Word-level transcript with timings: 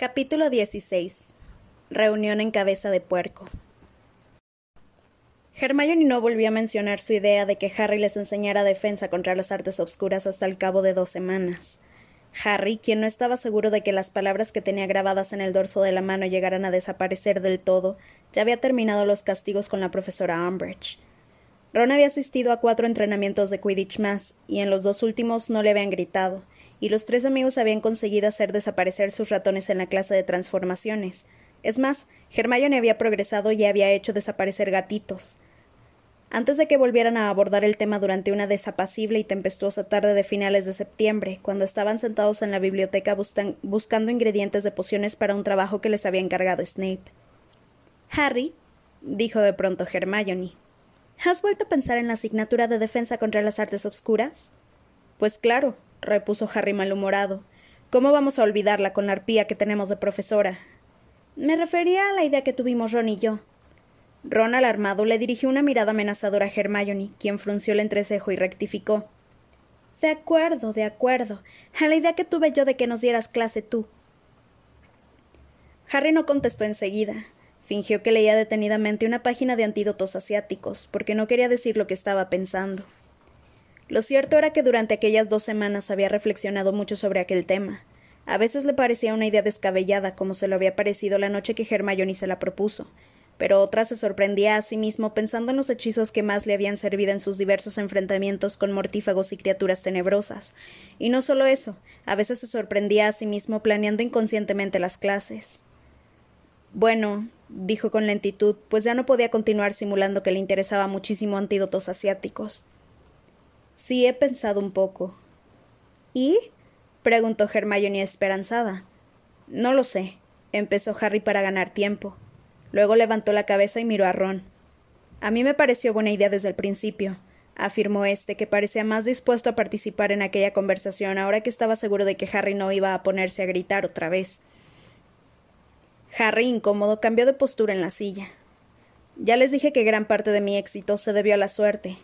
Capítulo 0.00 0.48
16. 0.48 1.34
Reunión 1.90 2.40
en 2.40 2.52
cabeza 2.52 2.90
de 2.90 3.02
puerco. 3.02 3.44
Hermione 5.54 6.06
no 6.06 6.22
volvió 6.22 6.48
a 6.48 6.50
mencionar 6.50 7.00
su 7.00 7.12
idea 7.12 7.44
de 7.44 7.56
que 7.56 7.70
Harry 7.76 7.98
les 7.98 8.16
enseñara 8.16 8.64
defensa 8.64 9.10
contra 9.10 9.34
las 9.34 9.52
artes 9.52 9.78
obscuras 9.78 10.26
hasta 10.26 10.46
el 10.46 10.56
cabo 10.56 10.80
de 10.80 10.94
dos 10.94 11.10
semanas. 11.10 11.82
Harry, 12.42 12.78
quien 12.78 13.02
no 13.02 13.06
estaba 13.06 13.36
seguro 13.36 13.70
de 13.70 13.82
que 13.82 13.92
las 13.92 14.08
palabras 14.08 14.52
que 14.52 14.62
tenía 14.62 14.86
grabadas 14.86 15.34
en 15.34 15.42
el 15.42 15.52
dorso 15.52 15.82
de 15.82 15.92
la 15.92 16.00
mano 16.00 16.24
llegaran 16.24 16.64
a 16.64 16.70
desaparecer 16.70 17.42
del 17.42 17.60
todo, 17.60 17.98
ya 18.32 18.40
había 18.40 18.56
terminado 18.56 19.04
los 19.04 19.22
castigos 19.22 19.68
con 19.68 19.80
la 19.80 19.90
profesora 19.90 20.48
Umbridge. 20.48 20.98
Ron 21.74 21.92
había 21.92 22.06
asistido 22.06 22.52
a 22.52 22.60
cuatro 22.60 22.86
entrenamientos 22.86 23.50
de 23.50 23.60
Quidditch 23.60 23.98
más, 23.98 24.34
y 24.48 24.60
en 24.60 24.70
los 24.70 24.80
dos 24.80 25.02
últimos 25.02 25.50
no 25.50 25.62
le 25.62 25.68
habían 25.68 25.90
gritado, 25.90 26.42
y 26.80 26.88
los 26.88 27.04
tres 27.04 27.24
amigos 27.24 27.58
habían 27.58 27.80
conseguido 27.80 28.26
hacer 28.26 28.52
desaparecer 28.52 29.12
sus 29.12 29.28
ratones 29.28 29.68
en 29.70 29.78
la 29.78 29.86
clase 29.86 30.14
de 30.14 30.22
transformaciones. 30.22 31.26
Es 31.62 31.78
más, 31.78 32.06
Hermione 32.34 32.78
había 32.78 32.98
progresado 32.98 33.52
y 33.52 33.64
había 33.64 33.90
hecho 33.90 34.14
desaparecer 34.14 34.70
gatitos. 34.70 35.36
Antes 36.30 36.56
de 36.56 36.68
que 36.68 36.76
volvieran 36.76 37.16
a 37.16 37.28
abordar 37.28 37.64
el 37.64 37.76
tema 37.76 37.98
durante 37.98 38.30
una 38.30 38.46
desapacible 38.46 39.18
y 39.18 39.24
tempestuosa 39.24 39.84
tarde 39.84 40.14
de 40.14 40.24
finales 40.24 40.64
de 40.64 40.72
septiembre, 40.72 41.40
cuando 41.42 41.64
estaban 41.64 41.98
sentados 41.98 42.40
en 42.42 42.52
la 42.52 42.60
biblioteca 42.60 43.16
buscando 43.62 44.12
ingredientes 44.12 44.62
de 44.62 44.70
pociones 44.70 45.16
para 45.16 45.34
un 45.34 45.44
trabajo 45.44 45.80
que 45.80 45.88
les 45.88 46.06
había 46.06 46.20
encargado 46.20 46.64
Snape. 46.64 47.02
Harry, 48.10 48.54
dijo 49.02 49.40
de 49.40 49.52
pronto 49.52 49.84
Hermione, 49.92 50.52
¿has 51.24 51.42
vuelto 51.42 51.64
a 51.64 51.68
pensar 51.68 51.98
en 51.98 52.06
la 52.06 52.14
asignatura 52.14 52.68
de 52.68 52.78
defensa 52.78 53.18
contra 53.18 53.42
las 53.42 53.58
artes 53.58 53.84
obscuras? 53.84 54.52
Pues 55.18 55.36
claro, 55.36 55.76
repuso 56.00 56.48
Harry 56.52 56.72
malhumorado. 56.72 57.42
¿Cómo 57.90 58.12
vamos 58.12 58.38
a 58.38 58.44
olvidarla 58.44 58.92
con 58.92 59.06
la 59.06 59.12
arpía 59.12 59.46
que 59.46 59.54
tenemos 59.54 59.88
de 59.88 59.96
profesora? 59.96 60.58
Me 61.36 61.56
refería 61.56 62.08
a 62.08 62.12
la 62.12 62.24
idea 62.24 62.44
que 62.44 62.52
tuvimos 62.52 62.92
Ron 62.92 63.08
y 63.08 63.18
yo. 63.18 63.40
Ron, 64.24 64.54
alarmado, 64.54 65.04
le 65.04 65.18
dirigió 65.18 65.48
una 65.48 65.62
mirada 65.62 65.92
amenazadora 65.92 66.46
a 66.46 66.50
Hermione, 66.54 67.10
quien 67.18 67.38
frunció 67.38 67.72
el 67.72 67.80
entrecejo 67.80 68.30
y 68.30 68.36
rectificó. 68.36 69.08
De 70.00 70.08
acuerdo, 70.08 70.72
de 70.72 70.84
acuerdo. 70.84 71.42
A 71.80 71.88
la 71.88 71.94
idea 71.94 72.14
que 72.14 72.24
tuve 72.24 72.52
yo 72.52 72.64
de 72.64 72.76
que 72.76 72.86
nos 72.86 73.00
dieras 73.00 73.28
clase 73.28 73.62
tú. 73.62 73.86
Harry 75.90 76.12
no 76.12 76.26
contestó 76.26 76.64
enseguida. 76.64 77.26
Fingió 77.60 78.02
que 78.02 78.12
leía 78.12 78.34
detenidamente 78.34 79.06
una 79.06 79.22
página 79.22 79.56
de 79.56 79.64
antídotos 79.64 80.16
asiáticos, 80.16 80.88
porque 80.90 81.14
no 81.14 81.26
quería 81.26 81.48
decir 81.48 81.76
lo 81.76 81.86
que 81.86 81.94
estaba 81.94 82.30
pensando. 82.30 82.84
Lo 83.90 84.02
cierto 84.02 84.38
era 84.38 84.52
que 84.52 84.62
durante 84.62 84.94
aquellas 84.94 85.28
dos 85.28 85.42
semanas 85.42 85.90
había 85.90 86.08
reflexionado 86.08 86.72
mucho 86.72 86.94
sobre 86.94 87.18
aquel 87.18 87.44
tema. 87.44 87.82
A 88.24 88.38
veces 88.38 88.64
le 88.64 88.72
parecía 88.72 89.14
una 89.14 89.26
idea 89.26 89.42
descabellada, 89.42 90.14
como 90.14 90.32
se 90.32 90.46
lo 90.46 90.54
había 90.54 90.76
parecido 90.76 91.18
la 91.18 91.28
noche 91.28 91.56
que 91.56 91.66
Hermione 91.68 92.14
se 92.14 92.28
la 92.28 92.38
propuso, 92.38 92.86
pero 93.36 93.60
otras 93.60 93.88
se 93.88 93.96
sorprendía 93.96 94.54
a 94.54 94.62
sí 94.62 94.76
mismo 94.76 95.12
pensando 95.12 95.50
en 95.50 95.56
los 95.56 95.70
hechizos 95.70 96.12
que 96.12 96.22
más 96.22 96.46
le 96.46 96.54
habían 96.54 96.76
servido 96.76 97.10
en 97.10 97.18
sus 97.18 97.36
diversos 97.36 97.78
enfrentamientos 97.78 98.56
con 98.56 98.70
mortífagos 98.70 99.32
y 99.32 99.36
criaturas 99.36 99.82
tenebrosas. 99.82 100.54
Y 101.00 101.08
no 101.08 101.20
solo 101.20 101.44
eso, 101.44 101.74
a 102.06 102.14
veces 102.14 102.38
se 102.38 102.46
sorprendía 102.46 103.08
a 103.08 103.12
sí 103.12 103.26
mismo 103.26 103.60
planeando 103.60 104.04
inconscientemente 104.04 104.78
las 104.78 104.98
clases. 104.98 105.62
Bueno, 106.74 107.28
dijo 107.48 107.90
con 107.90 108.06
lentitud, 108.06 108.54
pues 108.68 108.84
ya 108.84 108.94
no 108.94 109.04
podía 109.04 109.32
continuar 109.32 109.72
simulando 109.72 110.22
que 110.22 110.30
le 110.30 110.38
interesaba 110.38 110.86
muchísimo 110.86 111.38
antídotos 111.38 111.88
asiáticos. 111.88 112.64
Sí, 113.80 114.06
he 114.06 114.12
pensado 114.12 114.60
un 114.60 114.72
poco. 114.72 115.18
¿Y? 116.12 116.38
preguntó 117.02 117.48
Hermione 117.50 118.02
esperanzada. 118.02 118.84
No 119.48 119.72
lo 119.72 119.84
sé, 119.84 120.18
empezó 120.52 120.94
Harry 121.00 121.20
para 121.20 121.40
ganar 121.40 121.72
tiempo. 121.72 122.14
Luego 122.72 122.94
levantó 122.94 123.32
la 123.32 123.46
cabeza 123.46 123.80
y 123.80 123.86
miró 123.86 124.04
a 124.04 124.12
Ron. 124.12 124.42
A 125.22 125.30
mí 125.30 125.44
me 125.44 125.54
pareció 125.54 125.94
buena 125.94 126.10
idea 126.10 126.28
desde 126.28 126.48
el 126.48 126.54
principio, 126.54 127.16
afirmó 127.56 128.04
éste, 128.04 128.36
que 128.36 128.46
parecía 128.46 128.84
más 128.84 129.06
dispuesto 129.06 129.48
a 129.48 129.56
participar 129.56 130.12
en 130.12 130.20
aquella 130.20 130.52
conversación 130.52 131.16
ahora 131.16 131.40
que 131.40 131.50
estaba 131.50 131.74
seguro 131.74 132.04
de 132.04 132.18
que 132.18 132.28
Harry 132.36 132.54
no 132.54 132.70
iba 132.72 132.92
a 132.92 133.02
ponerse 133.02 133.42
a 133.42 133.46
gritar 133.46 133.86
otra 133.86 134.10
vez. 134.10 134.40
Harry, 136.18 136.44
incómodo, 136.44 137.00
cambió 137.00 137.24
de 137.24 137.32
postura 137.32 137.72
en 137.72 137.80
la 137.80 137.90
silla. 137.90 138.28
Ya 139.16 139.38
les 139.38 139.50
dije 139.50 139.72
que 139.72 139.84
gran 139.84 140.04
parte 140.04 140.32
de 140.32 140.42
mi 140.42 140.58
éxito 140.58 140.98
se 140.98 141.14
debió 141.14 141.32
a 141.32 141.38
la 141.38 141.48
suerte. 141.48 141.96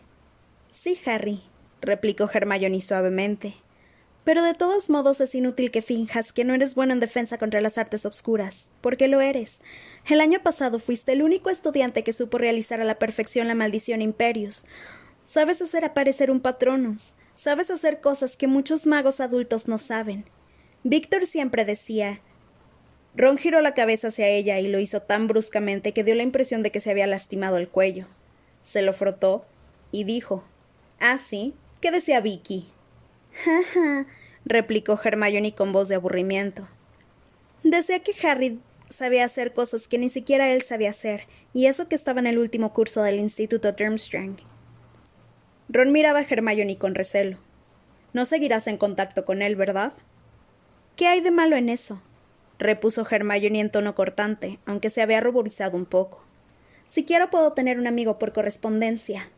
Sí, 0.70 0.98
Harry, 1.06 1.42
replicó 1.86 2.28
Hermione 2.32 2.80
suavemente. 2.80 3.54
Pero 4.24 4.42
de 4.42 4.54
todos 4.54 4.90
modos 4.90 5.20
es 5.20 5.36
inútil 5.36 5.70
que 5.70 5.82
finjas 5.82 6.32
que 6.32 6.42
no 6.42 6.52
eres 6.52 6.74
bueno 6.74 6.92
en 6.92 6.98
defensa 6.98 7.38
contra 7.38 7.60
las 7.60 7.78
artes 7.78 8.04
obscuras, 8.04 8.70
porque 8.80 9.06
lo 9.06 9.20
eres. 9.20 9.60
El 10.04 10.20
año 10.20 10.42
pasado 10.42 10.80
fuiste 10.80 11.12
el 11.12 11.22
único 11.22 11.48
estudiante 11.48 12.02
que 12.02 12.12
supo 12.12 12.36
realizar 12.36 12.80
a 12.80 12.84
la 12.84 12.98
perfección 12.98 13.46
la 13.46 13.54
maldición 13.54 14.02
Imperius. 14.02 14.64
Sabes 15.24 15.62
hacer 15.62 15.84
aparecer 15.84 16.32
un 16.32 16.40
patronus. 16.40 17.14
Sabes 17.36 17.70
hacer 17.70 18.00
cosas 18.00 18.36
que 18.36 18.48
muchos 18.48 18.86
magos 18.86 19.20
adultos 19.20 19.68
no 19.68 19.78
saben. 19.78 20.24
Víctor 20.82 21.26
siempre 21.26 21.64
decía. 21.64 22.20
Ron 23.14 23.38
giró 23.38 23.60
la 23.60 23.74
cabeza 23.74 24.08
hacia 24.08 24.28
ella 24.28 24.58
y 24.58 24.68
lo 24.68 24.80
hizo 24.80 25.02
tan 25.02 25.28
bruscamente 25.28 25.92
que 25.92 26.02
dio 26.02 26.14
la 26.14 26.22
impresión 26.22 26.62
de 26.62 26.72
que 26.72 26.80
se 26.80 26.90
había 26.90 27.06
lastimado 27.06 27.58
el 27.58 27.68
cuello. 27.68 28.06
Se 28.62 28.82
lo 28.82 28.92
frotó 28.92 29.46
y 29.92 30.04
dijo: 30.04 30.44
Ah, 30.98 31.18
sí, 31.18 31.54
¿Qué 31.80 31.90
decía 31.90 32.20
Vicky? 32.20 32.68
Ja, 33.44 33.62
ja, 33.74 34.06
replicó 34.44 34.98
Hermione 35.02 35.54
con 35.54 35.72
voz 35.72 35.88
de 35.88 35.96
aburrimiento. 35.96 36.66
Decía 37.62 38.02
que 38.02 38.14
Harry 38.26 38.60
sabía 38.88 39.24
hacer 39.24 39.52
cosas 39.52 39.88
que 39.88 39.98
ni 39.98 40.08
siquiera 40.08 40.50
él 40.50 40.62
sabía 40.62 40.90
hacer, 40.90 41.26
y 41.52 41.66
eso 41.66 41.88
que 41.88 41.94
estaba 41.94 42.20
en 42.20 42.26
el 42.26 42.38
último 42.38 42.72
curso 42.72 43.02
del 43.02 43.18
Instituto 43.18 43.72
Durmstrang. 43.72 44.36
Ron 45.68 45.92
miraba 45.92 46.20
a 46.20 46.22
Hermione 46.22 46.78
con 46.78 46.94
recelo. 46.94 47.38
No 48.12 48.24
seguirás 48.24 48.66
en 48.68 48.78
contacto 48.78 49.24
con 49.24 49.42
él, 49.42 49.56
¿verdad? 49.56 49.92
¿Qué 50.96 51.08
hay 51.08 51.20
de 51.20 51.30
malo 51.30 51.56
en 51.56 51.68
eso? 51.68 52.00
repuso 52.58 53.06
Hermione 53.08 53.60
en 53.60 53.70
tono 53.70 53.94
cortante, 53.94 54.58
aunque 54.64 54.88
se 54.88 55.02
había 55.02 55.20
ruborizado 55.20 55.76
un 55.76 55.84
poco. 55.84 56.24
Siquiera 56.86 57.30
puedo 57.30 57.52
tener 57.52 57.78
un 57.78 57.86
amigo 57.86 58.18
por 58.18 58.32
correspondencia. 58.32 59.28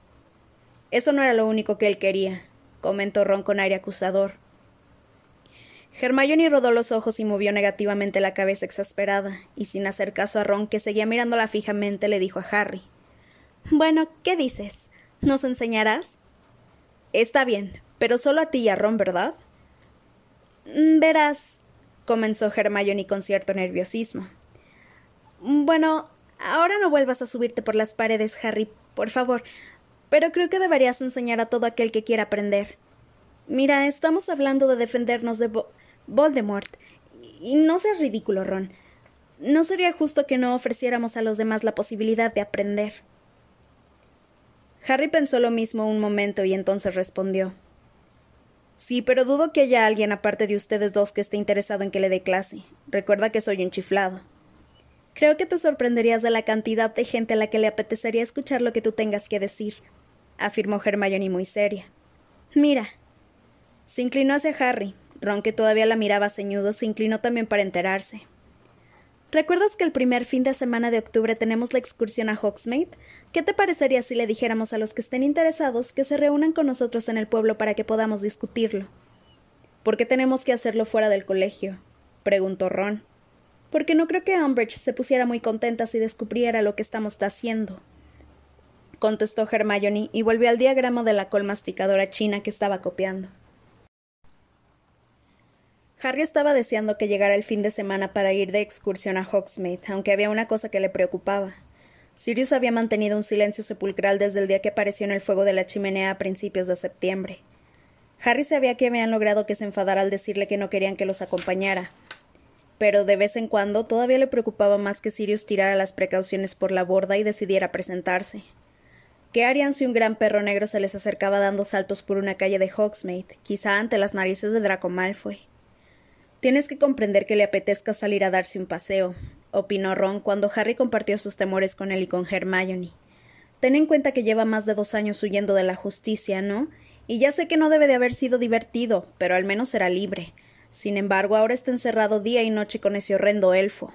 Eso 0.90 1.12
no 1.12 1.22
era 1.22 1.34
lo 1.34 1.46
único 1.46 1.78
que 1.78 1.86
él 1.86 1.98
quería, 1.98 2.42
comentó 2.80 3.24
Ron 3.24 3.42
con 3.42 3.60
aire 3.60 3.74
acusador. 3.74 4.34
Hermione 6.00 6.48
rodó 6.48 6.70
los 6.70 6.92
ojos 6.92 7.18
y 7.18 7.24
movió 7.24 7.52
negativamente 7.52 8.20
la 8.20 8.34
cabeza 8.34 8.64
exasperada, 8.64 9.40
y 9.56 9.66
sin 9.66 9.86
hacer 9.86 10.12
caso 10.12 10.38
a 10.38 10.44
Ron, 10.44 10.68
que 10.68 10.78
seguía 10.78 11.06
mirándola 11.06 11.48
fijamente, 11.48 12.08
le 12.08 12.18
dijo 12.20 12.38
a 12.38 12.46
Harry 12.50 12.82
Bueno, 13.70 14.08
¿qué 14.22 14.36
dices? 14.36 14.88
¿Nos 15.20 15.44
enseñarás? 15.44 16.16
Está 17.12 17.44
bien, 17.44 17.80
pero 17.98 18.16
solo 18.16 18.40
a 18.40 18.46
ti 18.46 18.58
y 18.58 18.68
a 18.68 18.76
Ron, 18.76 18.96
¿verdad? 18.96 19.34
Mm, 20.66 21.00
verás, 21.00 21.58
comenzó 22.04 22.52
Hermione 22.54 23.06
con 23.06 23.22
cierto 23.22 23.52
nerviosismo. 23.54 24.28
Bueno, 25.40 26.08
ahora 26.38 26.78
no 26.80 26.90
vuelvas 26.90 27.22
a 27.22 27.26
subirte 27.26 27.62
por 27.62 27.74
las 27.74 27.94
paredes, 27.94 28.36
Harry, 28.44 28.68
por 28.94 29.10
favor. 29.10 29.42
Pero 30.10 30.32
creo 30.32 30.48
que 30.48 30.58
deberías 30.58 31.00
enseñar 31.00 31.40
a 31.40 31.46
todo 31.46 31.66
aquel 31.66 31.92
que 31.92 32.04
quiera 32.04 32.24
aprender. 32.24 32.76
Mira, 33.46 33.86
estamos 33.86 34.28
hablando 34.28 34.66
de 34.68 34.76
defendernos 34.76 35.38
de 35.38 35.50
Voldemort. 36.06 36.68
Y 37.40 37.56
no 37.56 37.78
seas 37.78 37.98
ridículo, 37.98 38.44
Ron. 38.44 38.72
No 39.38 39.64
sería 39.64 39.92
justo 39.92 40.26
que 40.26 40.38
no 40.38 40.54
ofreciéramos 40.54 41.16
a 41.16 41.22
los 41.22 41.36
demás 41.36 41.64
la 41.64 41.74
posibilidad 41.74 42.32
de 42.32 42.40
aprender. 42.40 42.92
Harry 44.86 45.08
pensó 45.08 45.38
lo 45.38 45.50
mismo 45.50 45.88
un 45.88 46.00
momento 46.00 46.44
y 46.44 46.54
entonces 46.54 46.94
respondió. 46.94 47.54
Sí, 48.76 49.02
pero 49.02 49.24
dudo 49.24 49.52
que 49.52 49.62
haya 49.62 49.86
alguien 49.86 50.12
aparte 50.12 50.46
de 50.46 50.56
ustedes 50.56 50.92
dos 50.92 51.12
que 51.12 51.20
esté 51.20 51.36
interesado 51.36 51.82
en 51.82 51.90
que 51.90 52.00
le 52.00 52.08
dé 52.08 52.22
clase. 52.22 52.62
Recuerda 52.86 53.30
que 53.30 53.40
soy 53.40 53.62
un 53.62 53.70
chiflado. 53.70 54.20
Creo 55.14 55.36
que 55.36 55.46
te 55.46 55.58
sorprenderías 55.58 56.22
de 56.22 56.30
la 56.30 56.42
cantidad 56.42 56.94
de 56.94 57.04
gente 57.04 57.34
a 57.34 57.36
la 57.36 57.48
que 57.48 57.58
le 57.58 57.66
apetecería 57.66 58.22
escuchar 58.22 58.62
lo 58.62 58.72
que 58.72 58.82
tú 58.82 58.92
tengas 58.92 59.28
que 59.28 59.40
decir 59.40 59.74
afirmó 60.38 60.80
Hermione 60.84 61.30
muy 61.30 61.44
seria. 61.44 61.86
Mira. 62.54 62.88
Se 63.86 64.02
inclinó 64.02 64.34
hacia 64.34 64.54
Harry. 64.58 64.94
Ron, 65.20 65.42
que 65.42 65.52
todavía 65.52 65.86
la 65.86 65.96
miraba 65.96 66.30
ceñudo, 66.30 66.72
se 66.72 66.86
inclinó 66.86 67.20
también 67.20 67.46
para 67.46 67.62
enterarse. 67.62 68.22
¿Recuerdas 69.30 69.76
que 69.76 69.84
el 69.84 69.92
primer 69.92 70.24
fin 70.24 70.42
de 70.42 70.54
semana 70.54 70.90
de 70.90 70.98
octubre 70.98 71.34
tenemos 71.34 71.74
la 71.74 71.78
excursión 71.78 72.30
a 72.30 72.38
Hogsmeade? 72.40 72.96
¿Qué 73.30 73.42
te 73.42 73.52
parecería 73.52 74.02
si 74.02 74.14
le 74.14 74.26
dijéramos 74.26 74.72
a 74.72 74.78
los 74.78 74.94
que 74.94 75.02
estén 75.02 75.22
interesados 75.22 75.92
que 75.92 76.04
se 76.04 76.16
reúnan 76.16 76.52
con 76.52 76.66
nosotros 76.66 77.10
en 77.10 77.18
el 77.18 77.26
pueblo 77.26 77.58
para 77.58 77.74
que 77.74 77.84
podamos 77.84 78.22
discutirlo? 78.22 78.88
¿Por 79.82 79.98
qué 79.98 80.06
tenemos 80.06 80.44
que 80.44 80.54
hacerlo 80.54 80.86
fuera 80.86 81.10
del 81.10 81.26
colegio? 81.26 81.78
preguntó 82.22 82.70
Ron. 82.70 83.02
Porque 83.70 83.94
no 83.94 84.06
creo 84.06 84.24
que 84.24 84.42
Umbridge 84.42 84.78
se 84.78 84.94
pusiera 84.94 85.26
muy 85.26 85.40
contenta 85.40 85.86
si 85.86 85.98
descubriera 85.98 86.62
lo 86.62 86.74
que 86.74 86.82
estamos 86.82 87.22
haciendo, 87.22 87.82
contestó 88.98 89.48
Hermione 89.50 90.10
y 90.12 90.22
volvió 90.22 90.48
al 90.48 90.58
diagrama 90.58 91.02
de 91.02 91.12
la 91.12 91.28
col 91.28 91.44
masticadora 91.44 92.10
china 92.10 92.42
que 92.42 92.50
estaba 92.50 92.80
copiando. 92.80 93.28
Harry 96.00 96.22
estaba 96.22 96.54
deseando 96.54 96.96
que 96.96 97.08
llegara 97.08 97.34
el 97.34 97.42
fin 97.42 97.62
de 97.62 97.72
semana 97.72 98.12
para 98.12 98.32
ir 98.32 98.52
de 98.52 98.60
excursión 98.60 99.16
a 99.16 99.28
Hogsmeade, 99.28 99.80
aunque 99.88 100.12
había 100.12 100.30
una 100.30 100.46
cosa 100.46 100.68
que 100.68 100.78
le 100.78 100.90
preocupaba. 100.90 101.54
Sirius 102.14 102.52
había 102.52 102.72
mantenido 102.72 103.16
un 103.16 103.22
silencio 103.22 103.64
sepulcral 103.64 104.18
desde 104.18 104.40
el 104.40 104.48
día 104.48 104.60
que 104.60 104.68
apareció 104.68 105.04
en 105.04 105.12
el 105.12 105.20
fuego 105.20 105.44
de 105.44 105.52
la 105.52 105.66
chimenea 105.66 106.10
a 106.10 106.18
principios 106.18 106.66
de 106.66 106.76
septiembre. 106.76 107.38
Harry 108.22 108.44
sabía 108.44 108.76
que 108.76 108.88
habían 108.88 109.10
logrado 109.10 109.46
que 109.46 109.54
se 109.54 109.64
enfadara 109.64 110.00
al 110.00 110.10
decirle 110.10 110.46
que 110.48 110.56
no 110.56 110.70
querían 110.70 110.96
que 110.96 111.04
los 111.04 111.22
acompañara, 111.22 111.90
pero 112.76 113.04
de 113.04 113.16
vez 113.16 113.36
en 113.36 113.48
cuando 113.48 113.86
todavía 113.86 114.18
le 114.18 114.26
preocupaba 114.26 114.78
más 114.78 115.00
que 115.00 115.10
Sirius 115.10 115.46
tirara 115.46 115.76
las 115.76 115.92
precauciones 115.92 116.54
por 116.54 116.72
la 116.72 116.84
borda 116.84 117.16
y 117.16 117.22
decidiera 117.22 117.72
presentarse. 117.72 118.42
¿Qué 119.32 119.44
harían 119.44 119.74
si 119.74 119.84
un 119.84 119.92
gran 119.92 120.16
perro 120.16 120.42
negro 120.42 120.66
se 120.66 120.80
les 120.80 120.94
acercaba 120.94 121.38
dando 121.38 121.66
saltos 121.66 122.02
por 122.02 122.16
una 122.16 122.36
calle 122.36 122.58
de 122.58 122.70
Hogsmeade, 122.74 123.38
quizá 123.42 123.78
ante 123.78 123.98
las 123.98 124.14
narices 124.14 124.52
de 124.52 124.60
Draco 124.60 124.88
Malfoy? 124.88 125.40
Tienes 126.40 126.66
que 126.66 126.78
comprender 126.78 127.26
que 127.26 127.36
le 127.36 127.44
apetezca 127.44 127.92
salir 127.92 128.24
a 128.24 128.30
darse 128.30 128.58
un 128.58 128.64
paseo, 128.64 129.14
opinó 129.50 129.94
Ron 129.94 130.20
cuando 130.20 130.50
Harry 130.54 130.74
compartió 130.74 131.18
sus 131.18 131.36
temores 131.36 131.74
con 131.74 131.92
él 131.92 132.02
y 132.02 132.06
con 132.06 132.26
Hermione. 132.30 132.92
Ten 133.60 133.74
en 133.74 133.84
cuenta 133.84 134.12
que 134.12 134.22
lleva 134.22 134.46
más 134.46 134.64
de 134.64 134.74
dos 134.74 134.94
años 134.94 135.22
huyendo 135.22 135.52
de 135.52 135.64
la 135.64 135.74
justicia, 135.74 136.40
¿no? 136.40 136.68
Y 137.06 137.18
ya 137.18 137.30
sé 137.32 137.48
que 137.48 137.58
no 137.58 137.68
debe 137.68 137.86
de 137.86 137.94
haber 137.94 138.14
sido 138.14 138.38
divertido, 138.38 139.08
pero 139.18 139.34
al 139.34 139.44
menos 139.44 139.68
será 139.68 139.90
libre. 139.90 140.32
Sin 140.70 140.96
embargo, 140.96 141.36
ahora 141.36 141.54
está 141.54 141.70
encerrado 141.70 142.20
día 142.20 142.42
y 142.42 142.50
noche 142.50 142.80
con 142.80 142.96
ese 142.96 143.14
horrendo 143.14 143.52
elfo. 143.52 143.92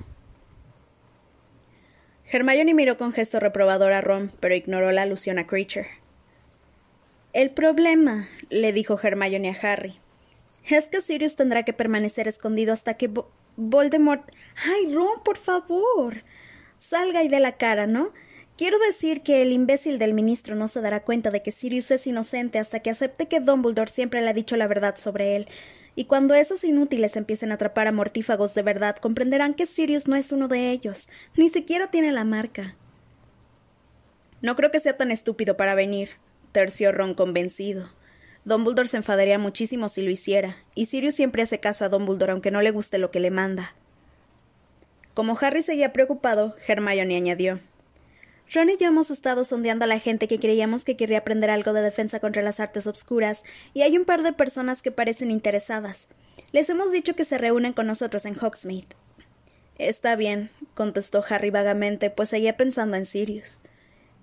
Hermione 2.34 2.74
miró 2.74 2.98
con 2.98 3.14
gesto 3.14 3.40
reprobador 3.40 3.94
a 3.94 4.02
Ron, 4.02 4.32
pero 4.40 4.56
ignoró 4.56 4.92
la 4.92 5.04
alusión 5.04 5.38
a 5.38 5.46
Creature. 5.46 5.88
El 7.32 7.52
problema, 7.52 8.28
le 8.50 8.74
dijo 8.74 9.00
Hermione 9.00 9.52
a 9.52 9.72
Harry, 9.72 10.00
es 10.66 10.88
que 10.88 11.02
Sirius 11.02 11.36
tendrá 11.36 11.62
que 11.64 11.74
permanecer 11.74 12.28
escondido 12.28 12.74
hasta 12.74 12.96
que 12.96 13.12
Voldemort. 13.56 14.24
¡Ay, 14.66 14.92
Ron, 14.92 15.22
por 15.24 15.38
favor! 15.38 16.24
Salga 16.80 17.22
y 17.22 17.28
dé 17.28 17.40
la 17.40 17.58
cara, 17.58 17.86
¿no? 17.86 18.14
Quiero 18.58 18.80
decir 18.80 19.22
que 19.22 19.44
el 19.44 19.52
imbécil 19.52 20.00
del 20.00 20.16
ministro 20.16 20.56
no 20.56 20.68
se 20.68 20.82
dará 20.82 21.04
cuenta 21.04 21.30
de 21.30 21.44
que 21.44 21.52
Sirius 21.52 21.92
es 21.92 22.08
inocente 22.08 22.58
hasta 22.58 22.80
que 22.80 22.90
acepte 22.90 23.28
que 23.28 23.42
Dumbledore 23.42 23.92
siempre 23.92 24.22
le 24.22 24.30
ha 24.30 24.34
dicho 24.34 24.58
la 24.58 24.68
verdad 24.68 24.96
sobre 24.96 25.36
él. 25.36 25.48
Y 25.96 26.06
cuando 26.06 26.34
esos 26.34 26.64
inútiles 26.64 27.16
empiecen 27.16 27.52
a 27.52 27.56
atrapar 27.56 27.88
a 27.88 27.92
mortífagos 27.92 28.54
de 28.54 28.64
verdad, 28.64 28.96
comprenderán 28.98 29.54
que 29.54 29.66
Sirius 29.66 30.08
no 30.08 30.16
es 30.16 30.32
uno 30.32 30.48
de 30.48 30.72
ellos. 30.72 31.08
Ni 31.36 31.50
siquiera 31.50 31.92
tiene 31.92 32.12
la 32.12 32.24
marca. 32.24 32.76
No 34.42 34.56
creo 34.56 34.72
que 34.72 34.80
sea 34.80 34.98
tan 34.98 35.12
estúpido 35.12 35.56
para 35.56 35.76
venir, 35.76 36.10
terció 36.52 36.92
Ron 36.92 37.14
convencido. 37.14 37.90
Dumbledore 38.46 38.90
se 38.90 38.98
enfadaría 38.98 39.40
muchísimo 39.40 39.88
si 39.88 40.02
lo 40.02 40.12
hiciera, 40.12 40.58
y 40.76 40.88
Sirius 40.88 41.16
siempre 41.16 41.44
hace 41.44 41.60
caso 41.60 41.86
a 41.86 41.90
Dumbledore 41.90 42.34
aunque 42.34 42.52
no 42.52 42.62
le 42.62 42.72
guste 42.72 42.98
lo 42.98 43.10
que 43.10 43.22
le 43.22 43.32
manda. 43.32 43.74
Como 45.14 45.38
Harry 45.40 45.62
seguía 45.62 45.94
preocupado, 45.94 46.56
Hermione 46.68 47.16
añadió 47.16 47.60
Ron 48.54 48.70
y 48.70 48.78
yo 48.78 48.88
hemos 48.88 49.10
estado 49.10 49.44
sondeando 49.44 49.86
a 49.86 49.88
la 49.88 49.98
gente 49.98 50.28
que 50.28 50.40
creíamos 50.40 50.86
que 50.86 50.96
querría 50.96 51.18
aprender 51.18 51.50
algo 51.50 51.74
de 51.74 51.82
defensa 51.82 52.20
contra 52.20 52.44
las 52.44 52.60
artes 52.60 52.86
obscuras, 52.86 53.44
y 53.74 53.82
hay 53.82 53.98
un 53.98 54.06
par 54.06 54.22
de 54.22 54.32
personas 54.32 54.84
que 54.84 54.92
parecen 54.92 55.32
interesadas. 55.32 56.08
Les 56.52 56.70
hemos 56.70 56.92
dicho 56.92 57.16
que 57.16 57.26
se 57.26 57.40
reúnen 57.40 57.74
con 57.74 57.88
nosotros 57.88 58.26
en 58.26 58.38
Hogsmeade. 58.40 58.96
Está 59.80 60.16
bien, 60.16 60.52
contestó 60.76 61.24
Harry 61.28 61.50
vagamente, 61.50 62.12
pues 62.12 62.30
seguía 62.30 62.56
pensando 62.56 62.96
en 62.96 63.08
Sirius. 63.08 63.60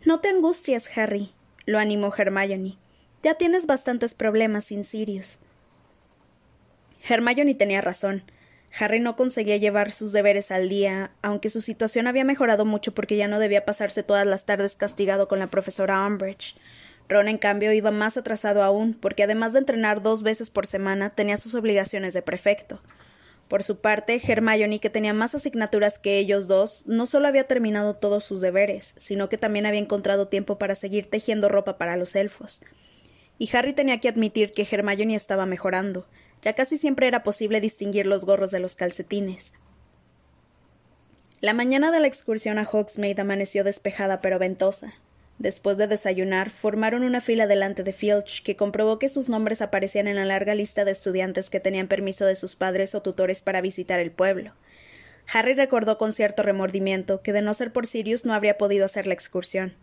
No 0.05 0.21
te 0.21 0.29
angusties, 0.29 0.97
Harry, 0.97 1.33
lo 1.67 1.81
animó 1.81 2.15
Hermione. 2.17 2.79
Ya 3.25 3.35
tienes 3.35 3.67
bastantes 3.67 4.15
problemas 4.15 4.67
sin 4.67 4.85
Sirius. 4.85 5.41
Hermione 7.09 7.57
tenía 7.57 7.81
razón. 7.81 8.23
Harry 8.79 9.01
no 9.01 9.17
conseguía 9.17 9.57
llevar 9.57 9.91
sus 9.91 10.13
deberes 10.13 10.51
al 10.51 10.69
día, 10.69 11.11
aunque 11.23 11.51
su 11.51 11.61
situación 11.61 12.07
había 12.07 12.25
mejorado 12.25 12.65
mucho 12.65 12.93
porque 12.95 13.17
ya 13.17 13.29
no 13.29 13.39
debía 13.39 13.65
pasarse 13.65 14.03
todas 14.03 14.27
las 14.27 14.45
tardes 14.45 14.77
castigado 14.77 15.29
con 15.29 15.39
la 15.39 15.49
profesora 15.49 16.07
Umbridge. 16.07 16.57
Ron, 17.09 17.27
en 17.27 17.39
cambio, 17.39 17.73
iba 17.73 17.91
más 17.91 18.17
atrasado 18.17 18.63
aún, 18.63 18.95
porque 18.95 19.25
además 19.25 19.53
de 19.53 19.59
entrenar 19.59 20.01
dos 20.03 20.23
veces 20.23 20.51
por 20.51 20.67
semana, 20.67 21.11
tenía 21.11 21.37
sus 21.37 21.55
obligaciones 21.55 22.15
de 22.15 22.23
prefecto. 22.23 22.81
Por 23.49 23.65
su 23.65 23.81
parte, 23.81 24.21
Hermione, 24.25 24.79
que 24.79 24.91
tenía 24.91 25.13
más 25.13 25.35
asignaturas 25.35 25.99
que 25.99 26.19
ellos 26.19 26.47
dos, 26.47 26.85
no 26.87 27.07
solo 27.07 27.27
había 27.27 27.49
terminado 27.49 27.97
todos 27.97 28.23
sus 28.23 28.41
deberes, 28.41 28.95
sino 28.97 29.29
que 29.29 29.39
también 29.39 29.67
había 29.67 29.81
encontrado 29.81 30.29
tiempo 30.29 30.57
para 30.57 30.77
seguir 30.77 31.07
tejiendo 31.11 31.49
ropa 31.49 31.77
para 31.77 31.97
los 31.97 32.15
elfos 32.15 32.63
y 33.41 33.49
Harry 33.57 33.73
tenía 33.73 33.99
que 33.99 34.09
admitir 34.11 34.53
que 34.53 34.69
Hermione 34.71 35.15
estaba 35.15 35.47
mejorando. 35.47 36.07
Ya 36.43 36.55
casi 36.55 36.79
siempre 36.79 37.07
era 37.07 37.23
posible 37.23 37.61
distinguir 37.61 38.07
los 38.07 38.25
gorros 38.25 38.51
de 38.51 38.61
los 38.61 38.75
calcetines. 38.75 39.53
La 41.41 41.55
mañana 41.55 41.91
de 41.91 42.01
la 42.01 42.07
excursión 42.07 42.59
a 42.59 42.69
Hogsmeade 42.71 43.21
amaneció 43.21 43.65
despejada 43.65 44.21
pero 44.21 44.39
ventosa. 44.39 44.95
Después 45.39 45.79
de 45.79 45.87
desayunar, 45.87 46.51
formaron 46.51 47.03
una 47.03 47.23
fila 47.23 47.47
delante 47.47 47.83
de 47.83 47.95
Filch, 47.95 48.43
que 48.43 48.57
comprobó 48.57 48.99
que 48.99 49.09
sus 49.09 49.31
nombres 49.31 49.63
aparecían 49.63 50.07
en 50.07 50.17
la 50.17 50.27
larga 50.27 50.55
lista 50.55 50.85
de 50.85 50.93
estudiantes 50.93 51.49
que 51.49 51.61
tenían 51.61 51.89
permiso 51.89 52.27
de 52.27 52.35
sus 52.35 52.57
padres 52.57 52.95
o 52.95 53.01
tutores 53.01 53.41
para 53.41 53.63
visitar 53.63 54.01
el 54.01 54.11
pueblo. 54.11 54.53
Harry 55.33 55.55
recordó 55.55 55.97
con 55.97 56.13
cierto 56.13 56.43
remordimiento 56.43 57.23
que 57.23 57.33
de 57.33 57.41
no 57.41 57.55
ser 57.55 57.73
por 57.73 57.87
Sirius 57.87 58.27
no 58.27 58.35
habría 58.35 58.59
podido 58.59 58.85
hacer 58.85 59.07
la 59.07 59.15
excursión. 59.15 59.75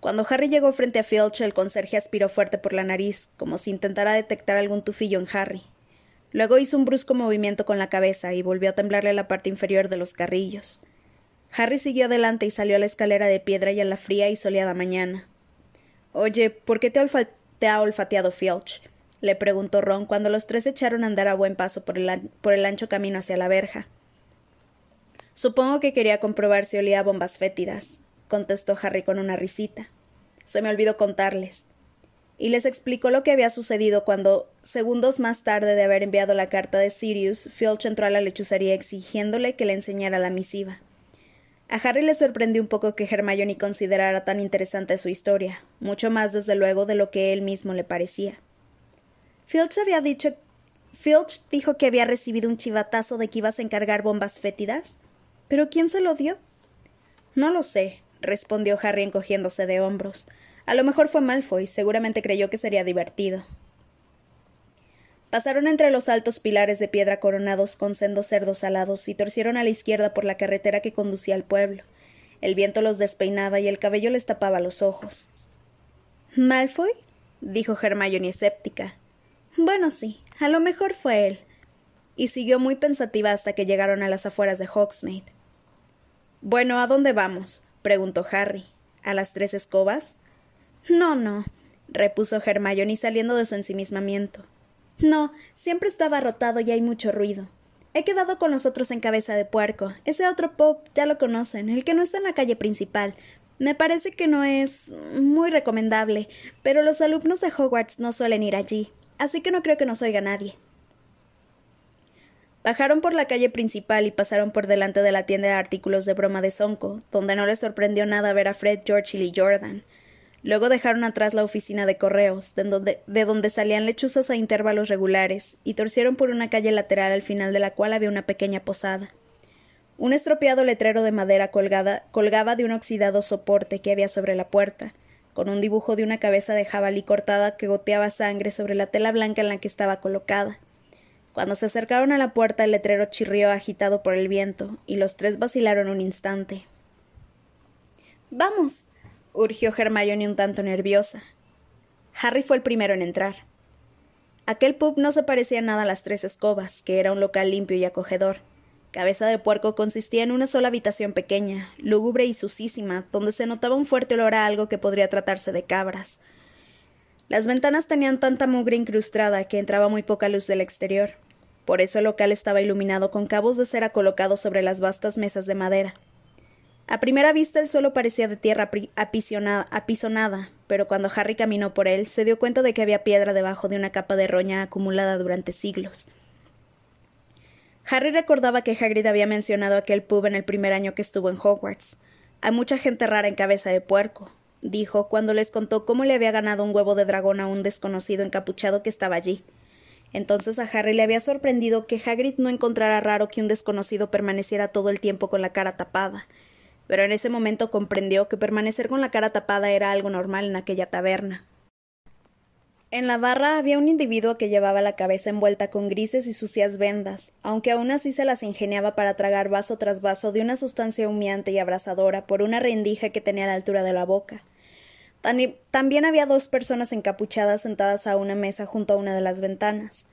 Cuando 0.00 0.26
Harry 0.28 0.48
llegó 0.48 0.72
frente 0.72 0.98
a 0.98 1.04
Filch, 1.04 1.40
el 1.40 1.54
conserje 1.54 1.96
aspiró 1.96 2.28
fuerte 2.28 2.58
por 2.58 2.72
la 2.72 2.84
nariz, 2.84 3.30
como 3.36 3.58
si 3.58 3.70
intentara 3.70 4.12
detectar 4.12 4.56
algún 4.56 4.82
tufillo 4.82 5.18
en 5.18 5.26
Harry. 5.32 5.62
Luego 6.32 6.58
hizo 6.58 6.76
un 6.76 6.84
brusco 6.84 7.14
movimiento 7.14 7.64
con 7.64 7.78
la 7.78 7.88
cabeza 7.88 8.34
y 8.34 8.42
volvió 8.42 8.70
a 8.70 8.74
temblarle 8.74 9.12
la 9.14 9.26
parte 9.26 9.48
inferior 9.48 9.88
de 9.88 9.96
los 9.96 10.12
carrillos. 10.12 10.80
Harry 11.52 11.78
siguió 11.78 12.06
adelante 12.06 12.44
y 12.46 12.50
salió 12.50 12.76
a 12.76 12.78
la 12.78 12.86
escalera 12.86 13.26
de 13.26 13.40
piedra 13.40 13.72
y 13.72 13.80
a 13.80 13.84
la 13.84 13.96
fría 13.96 14.28
y 14.28 14.36
soleada 14.36 14.74
mañana. 14.74 15.26
Oye, 16.12 16.50
¿por 16.50 16.80
qué 16.80 16.90
te, 16.90 16.98
ha 17.68 17.80
olfateado 17.80 18.30
Filch? 18.30 18.82
le 19.22 19.34
preguntó 19.34 19.80
Ron 19.80 20.04
cuando 20.04 20.28
los 20.28 20.46
tres 20.46 20.66
echaron 20.66 21.04
a 21.04 21.06
andar 21.06 21.26
a 21.26 21.34
buen 21.34 21.56
paso 21.56 21.84
por 21.84 21.96
el, 21.96 22.30
por 22.42 22.52
el 22.52 22.66
ancho 22.66 22.88
camino 22.88 23.18
hacia 23.18 23.36
la 23.36 23.48
verja. 23.48 23.88
Supongo 25.34 25.80
que 25.80 25.92
quería 25.92 26.20
comprobar 26.20 26.64
si 26.64 26.76
olía 26.76 27.02
bombas 27.02 27.38
fétidas, 27.38 28.00
contestó 28.28 28.76
Harry 28.80 29.02
con 29.02 29.18
una 29.18 29.36
risita. 29.36 29.88
Se 30.44 30.62
me 30.62 30.70
olvidó 30.70 30.96
contarles. 30.96 31.66
Y 32.38 32.50
les 32.50 32.66
explicó 32.66 33.10
lo 33.10 33.22
que 33.22 33.32
había 33.32 33.50
sucedido 33.50 34.04
cuando, 34.04 34.50
segundos 34.62 35.20
más 35.20 35.42
tarde 35.42 35.74
de 35.74 35.82
haber 35.82 36.02
enviado 36.02 36.34
la 36.34 36.48
carta 36.48 36.78
de 36.78 36.90
Sirius, 36.90 37.48
Filch 37.52 37.86
entró 37.86 38.06
a 38.06 38.10
la 38.10 38.20
lechucería 38.20 38.74
exigiéndole 38.74 39.56
que 39.56 39.64
le 39.64 39.72
enseñara 39.72 40.18
la 40.18 40.30
misiva. 40.30 40.80
A 41.68 41.76
Harry 41.76 42.02
le 42.02 42.14
sorprendió 42.14 42.62
un 42.62 42.68
poco 42.68 42.94
que 42.94 43.08
Hermione 43.10 43.58
considerara 43.58 44.24
tan 44.24 44.38
interesante 44.38 44.98
su 44.98 45.08
historia, 45.08 45.64
mucho 45.80 46.10
más 46.10 46.32
desde 46.32 46.54
luego 46.54 46.86
de 46.86 46.94
lo 46.94 47.10
que 47.10 47.32
él 47.32 47.42
mismo 47.42 47.72
le 47.72 47.84
parecía. 47.84 48.38
Filch 49.46 49.78
había 49.78 50.00
dicho 50.00 50.36
Filch 50.98 51.42
dijo 51.50 51.76
que 51.76 51.86
había 51.86 52.04
recibido 52.04 52.48
un 52.48 52.56
chivatazo 52.56 53.18
de 53.18 53.28
que 53.28 53.38
ibas 53.38 53.58
a 53.58 53.62
encargar 53.62 54.02
bombas 54.02 54.40
fétidas. 54.40 54.96
¿Pero 55.48 55.68
quién 55.68 55.88
se 55.88 56.00
lo 56.00 56.14
dio? 56.14 56.38
No 57.34 57.50
lo 57.50 57.62
sé, 57.62 58.00
respondió 58.26 58.78
Harry 58.82 59.02
encogiéndose 59.02 59.66
de 59.66 59.80
hombros. 59.80 60.26
A 60.66 60.74
lo 60.74 60.84
mejor 60.84 61.08
fue 61.08 61.20
Malfoy, 61.20 61.66
seguramente 61.66 62.22
creyó 62.22 62.50
que 62.50 62.58
sería 62.58 62.84
divertido. 62.84 63.44
Pasaron 65.30 65.66
entre 65.68 65.90
los 65.90 66.08
altos 66.08 66.40
pilares 66.40 66.78
de 66.78 66.88
piedra 66.88 67.20
coronados 67.20 67.76
con 67.76 67.94
sendos 67.94 68.26
cerdos 68.26 68.64
alados 68.64 69.08
y 69.08 69.14
torcieron 69.14 69.56
a 69.56 69.64
la 69.64 69.70
izquierda 69.70 70.14
por 70.14 70.24
la 70.24 70.36
carretera 70.36 70.80
que 70.80 70.92
conducía 70.92 71.34
al 71.34 71.42
pueblo. 71.42 71.82
El 72.40 72.54
viento 72.54 72.80
los 72.80 72.98
despeinaba 72.98 73.60
y 73.60 73.68
el 73.68 73.78
cabello 73.78 74.10
les 74.10 74.26
tapaba 74.26 74.60
los 74.60 74.82
ojos. 74.82 75.28
¿Malfoy? 76.36 76.90
dijo 77.40 77.76
Hermione 77.80 78.28
escéptica. 78.28 78.94
Bueno, 79.56 79.90
sí, 79.90 80.20
a 80.38 80.48
lo 80.48 80.60
mejor 80.60 80.94
fue 80.94 81.26
él. 81.26 81.38
Y 82.14 82.28
siguió 82.28 82.58
muy 82.58 82.76
pensativa 82.76 83.32
hasta 83.32 83.52
que 83.52 83.66
llegaron 83.66 84.02
a 84.02 84.08
las 84.08 84.26
afueras 84.26 84.58
de 84.58 84.68
Hogsmeade. 84.72 85.32
Bueno, 86.40 86.78
¿a 86.78 86.86
dónde 86.86 87.12
vamos? 87.12 87.62
Preguntó 87.86 88.26
Harry. 88.32 88.64
¿A 89.04 89.14
las 89.14 89.32
tres 89.32 89.54
escobas? 89.54 90.16
No, 90.88 91.14
no, 91.14 91.44
repuso 91.86 92.42
Hermione 92.44 92.96
saliendo 92.96 93.36
de 93.36 93.46
su 93.46 93.54
ensimismamiento. 93.54 94.42
No, 94.98 95.32
siempre 95.54 95.88
estaba 95.88 96.18
rotado 96.18 96.58
y 96.58 96.72
hay 96.72 96.82
mucho 96.82 97.12
ruido. 97.12 97.46
He 97.94 98.02
quedado 98.02 98.40
con 98.40 98.50
los 98.50 98.66
otros 98.66 98.90
en 98.90 98.98
cabeza 98.98 99.36
de 99.36 99.44
puerco. 99.44 99.92
Ese 100.04 100.26
otro 100.26 100.56
pop 100.56 100.84
ya 100.96 101.06
lo 101.06 101.16
conocen, 101.16 101.68
el 101.68 101.84
que 101.84 101.94
no 101.94 102.02
está 102.02 102.18
en 102.18 102.24
la 102.24 102.32
calle 102.32 102.56
principal. 102.56 103.14
Me 103.60 103.76
parece 103.76 104.10
que 104.10 104.26
no 104.26 104.42
es 104.42 104.88
muy 104.88 105.52
recomendable, 105.52 106.28
pero 106.64 106.82
los 106.82 107.00
alumnos 107.00 107.40
de 107.40 107.52
Hogwarts 107.56 108.00
no 108.00 108.12
suelen 108.12 108.42
ir 108.42 108.56
allí, 108.56 108.90
así 109.18 109.42
que 109.42 109.52
no 109.52 109.62
creo 109.62 109.76
que 109.76 109.86
nos 109.86 110.02
oiga 110.02 110.20
nadie. 110.20 110.56
Bajaron 112.66 113.00
por 113.00 113.14
la 113.14 113.26
calle 113.26 113.48
principal 113.48 114.06
y 114.06 114.10
pasaron 114.10 114.50
por 114.50 114.66
delante 114.66 115.00
de 115.00 115.12
la 115.12 115.22
tienda 115.22 115.46
de 115.46 115.54
artículos 115.54 116.04
de 116.04 116.14
broma 116.14 116.42
de 116.42 116.50
Sonko, 116.50 116.98
donde 117.12 117.36
no 117.36 117.46
les 117.46 117.60
sorprendió 117.60 118.06
nada 118.06 118.32
ver 118.32 118.48
a 118.48 118.54
Fred, 118.54 118.80
George 118.84 119.16
y 119.16 119.20
Lee 119.20 119.32
Jordan. 119.36 119.84
Luego 120.42 120.68
dejaron 120.68 121.04
atrás 121.04 121.32
la 121.32 121.44
oficina 121.44 121.86
de 121.86 121.96
correos, 121.96 122.56
de 122.56 122.64
donde, 122.64 122.98
de 123.06 123.24
donde, 123.24 123.50
salían 123.50 123.86
lechuzas 123.86 124.30
a 124.30 124.34
intervalos 124.34 124.88
regulares, 124.88 125.58
y 125.62 125.74
torcieron 125.74 126.16
por 126.16 126.30
una 126.30 126.50
calle 126.50 126.72
lateral 126.72 127.12
al 127.12 127.22
final 127.22 127.52
de 127.52 127.60
la 127.60 127.70
cual 127.70 127.92
había 127.92 128.08
una 128.08 128.26
pequeña 128.26 128.58
posada. 128.58 129.14
Un 129.96 130.12
estropeado 130.12 130.64
letrero 130.64 131.04
de 131.04 131.12
madera 131.12 131.52
colgada, 131.52 132.02
colgaba 132.10 132.56
de 132.56 132.64
un 132.64 132.72
oxidado 132.72 133.22
soporte 133.22 133.78
que 133.78 133.92
había 133.92 134.08
sobre 134.08 134.34
la 134.34 134.48
puerta, 134.48 134.92
con 135.34 135.48
un 135.48 135.60
dibujo 135.60 135.94
de 135.94 136.02
una 136.02 136.18
cabeza 136.18 136.52
de 136.54 136.64
jabalí 136.64 137.04
cortada 137.04 137.56
que 137.56 137.68
goteaba 137.68 138.10
sangre 138.10 138.50
sobre 138.50 138.74
la 138.74 138.86
tela 138.86 139.12
blanca 139.12 139.40
en 139.42 139.50
la 139.50 139.58
que 139.58 139.68
estaba 139.68 140.00
colocada. 140.00 140.58
Cuando 141.36 141.54
se 141.54 141.66
acercaron 141.66 142.12
a 142.12 142.16
la 142.16 142.32
puerta 142.32 142.64
el 142.64 142.70
letrero 142.70 143.04
chirrió 143.10 143.50
agitado 143.50 144.02
por 144.02 144.14
el 144.14 144.26
viento, 144.26 144.78
y 144.86 144.96
los 144.96 145.16
tres 145.16 145.38
vacilaron 145.38 145.90
un 145.90 146.00
instante. 146.00 146.64
Vamos. 148.30 148.86
urgió 149.34 149.70
Hermione 149.76 150.26
un 150.26 150.34
tanto 150.34 150.62
nerviosa. 150.62 151.22
Harry 152.18 152.42
fue 152.42 152.56
el 152.56 152.62
primero 152.62 152.94
en 152.94 153.02
entrar. 153.02 153.36
Aquel 154.46 154.76
pub 154.76 154.96
no 154.96 155.12
se 155.12 155.24
parecía 155.24 155.60
nada 155.60 155.82
a 155.82 155.84
las 155.84 156.04
tres 156.04 156.24
escobas, 156.24 156.80
que 156.80 157.00
era 157.00 157.12
un 157.12 157.20
local 157.20 157.50
limpio 157.50 157.76
y 157.76 157.84
acogedor. 157.84 158.38
Cabeza 158.90 159.26
de 159.26 159.38
Puerco 159.38 159.74
consistía 159.74 160.22
en 160.22 160.32
una 160.32 160.46
sola 160.46 160.68
habitación 160.68 161.12
pequeña, 161.12 161.68
lúgubre 161.76 162.24
y 162.24 162.32
sucísima, 162.32 163.04
donde 163.12 163.32
se 163.32 163.46
notaba 163.46 163.74
un 163.74 163.84
fuerte 163.84 164.14
olor 164.14 164.34
a 164.34 164.46
algo 164.46 164.70
que 164.70 164.78
podría 164.78 165.10
tratarse 165.10 165.52
de 165.52 165.64
cabras. 165.64 166.18
Las 167.28 167.46
ventanas 167.46 167.88
tenían 167.88 168.20
tanta 168.20 168.46
mugre 168.46 168.76
incrustada 168.76 169.44
que 169.44 169.58
entraba 169.58 169.90
muy 169.90 170.02
poca 170.02 170.30
luz 170.30 170.46
del 170.46 170.62
exterior. 170.62 171.25
Por 171.66 171.82
eso 171.82 171.98
el 171.98 172.04
local 172.04 172.32
estaba 172.32 172.62
iluminado 172.62 173.10
con 173.10 173.26
cabos 173.26 173.58
de 173.58 173.66
cera 173.66 173.90
colocados 173.90 174.40
sobre 174.40 174.62
las 174.62 174.80
vastas 174.80 175.18
mesas 175.18 175.44
de 175.44 175.56
madera. 175.56 175.94
A 176.86 177.00
primera 177.00 177.32
vista 177.32 177.58
el 177.58 177.68
suelo 177.68 177.92
parecía 177.92 178.28
de 178.28 178.36
tierra 178.36 178.70
apisonada, 178.94 180.50
pero 180.68 180.86
cuando 180.86 181.10
Harry 181.14 181.34
caminó 181.34 181.74
por 181.74 181.88
él 181.88 182.06
se 182.06 182.24
dio 182.24 182.38
cuenta 182.38 182.62
de 182.62 182.72
que 182.72 182.82
había 182.82 183.02
piedra 183.02 183.32
debajo 183.32 183.68
de 183.68 183.74
una 183.74 183.90
capa 183.90 184.14
de 184.14 184.28
roña 184.28 184.62
acumulada 184.62 185.18
durante 185.18 185.50
siglos. 185.50 186.06
Harry 187.88 188.12
recordaba 188.12 188.62
que 188.62 188.76
Hagrid 188.80 189.06
había 189.06 189.26
mencionado 189.26 189.76
aquel 189.76 190.04
pub 190.04 190.26
en 190.26 190.36
el 190.36 190.44
primer 190.44 190.72
año 190.72 190.94
que 190.94 191.02
estuvo 191.02 191.28
en 191.30 191.38
Hogwarts. 191.42 191.96
Hay 192.40 192.52
mucha 192.52 192.78
gente 192.78 193.08
rara 193.08 193.26
en 193.26 193.34
cabeza 193.34 193.70
de 193.70 193.80
puerco, 193.80 194.30
dijo 194.62 195.08
cuando 195.08 195.34
les 195.34 195.50
contó 195.50 195.84
cómo 195.84 196.04
le 196.04 196.14
había 196.14 196.30
ganado 196.30 196.62
un 196.62 196.74
huevo 196.74 196.94
de 196.94 197.04
dragón 197.04 197.40
a 197.40 197.48
un 197.48 197.64
desconocido 197.64 198.24
encapuchado 198.24 198.84
que 198.84 198.90
estaba 198.90 199.16
allí. 199.16 199.42
Entonces 200.12 200.58
a 200.58 200.68
Harry 200.72 200.94
le 200.94 201.02
había 201.02 201.20
sorprendido 201.20 201.86
que 201.86 202.00
Hagrid 202.04 202.34
no 202.38 202.48
encontrara 202.48 203.00
raro 203.00 203.28
que 203.28 203.40
un 203.40 203.48
desconocido 203.48 204.10
permaneciera 204.10 204.68
todo 204.68 204.90
el 204.90 205.00
tiempo 205.00 205.28
con 205.28 205.42
la 205.42 205.52
cara 205.52 205.76
tapada, 205.76 206.26
pero 206.86 207.02
en 207.02 207.12
ese 207.12 207.28
momento 207.28 207.70
comprendió 207.70 208.28
que 208.28 208.36
permanecer 208.36 208.88
con 208.88 209.00
la 209.00 209.10
cara 209.10 209.30
tapada 209.30 209.70
era 209.70 209.92
algo 209.92 210.10
normal 210.10 210.46
en 210.46 210.56
aquella 210.56 210.86
taberna. 210.86 211.44
En 212.92 213.08
la 213.08 213.18
barra 213.18 213.58
había 213.58 213.78
un 213.78 213.88
individuo 213.88 214.38
que 214.38 214.48
llevaba 214.48 214.80
la 214.80 214.94
cabeza 214.94 215.28
envuelta 215.28 215.70
con 215.70 215.88
grises 215.88 216.28
y 216.28 216.32
sucias 216.32 216.78
vendas, 216.78 217.32
aunque 217.42 217.72
aún 217.72 217.90
así 217.90 218.12
se 218.12 218.24
las 218.24 218.44
ingeniaba 218.44 218.94
para 218.94 219.14
tragar 219.14 219.48
vaso 219.48 219.76
tras 219.76 220.00
vaso 220.00 220.30
de 220.30 220.40
una 220.40 220.56
sustancia 220.56 221.08
humeante 221.08 221.50
y 221.50 221.58
abrasadora 221.58 222.26
por 222.28 222.42
una 222.42 222.60
rendija 222.60 223.10
que 223.10 223.20
tenía 223.20 223.44
a 223.44 223.48
la 223.48 223.54
altura 223.54 223.82
de 223.82 223.92
la 223.92 224.04
boca. 224.04 224.42
También 225.70 226.04
había 226.04 226.26
dos 226.26 226.48
personas 226.48 226.92
encapuchadas 226.92 227.62
sentadas 227.62 228.06
a 228.06 228.16
una 228.16 228.34
mesa 228.34 228.66
junto 228.66 228.94
a 228.94 228.96
una 228.96 229.14
de 229.14 229.20
las 229.20 229.40
ventanas. 229.40 230.06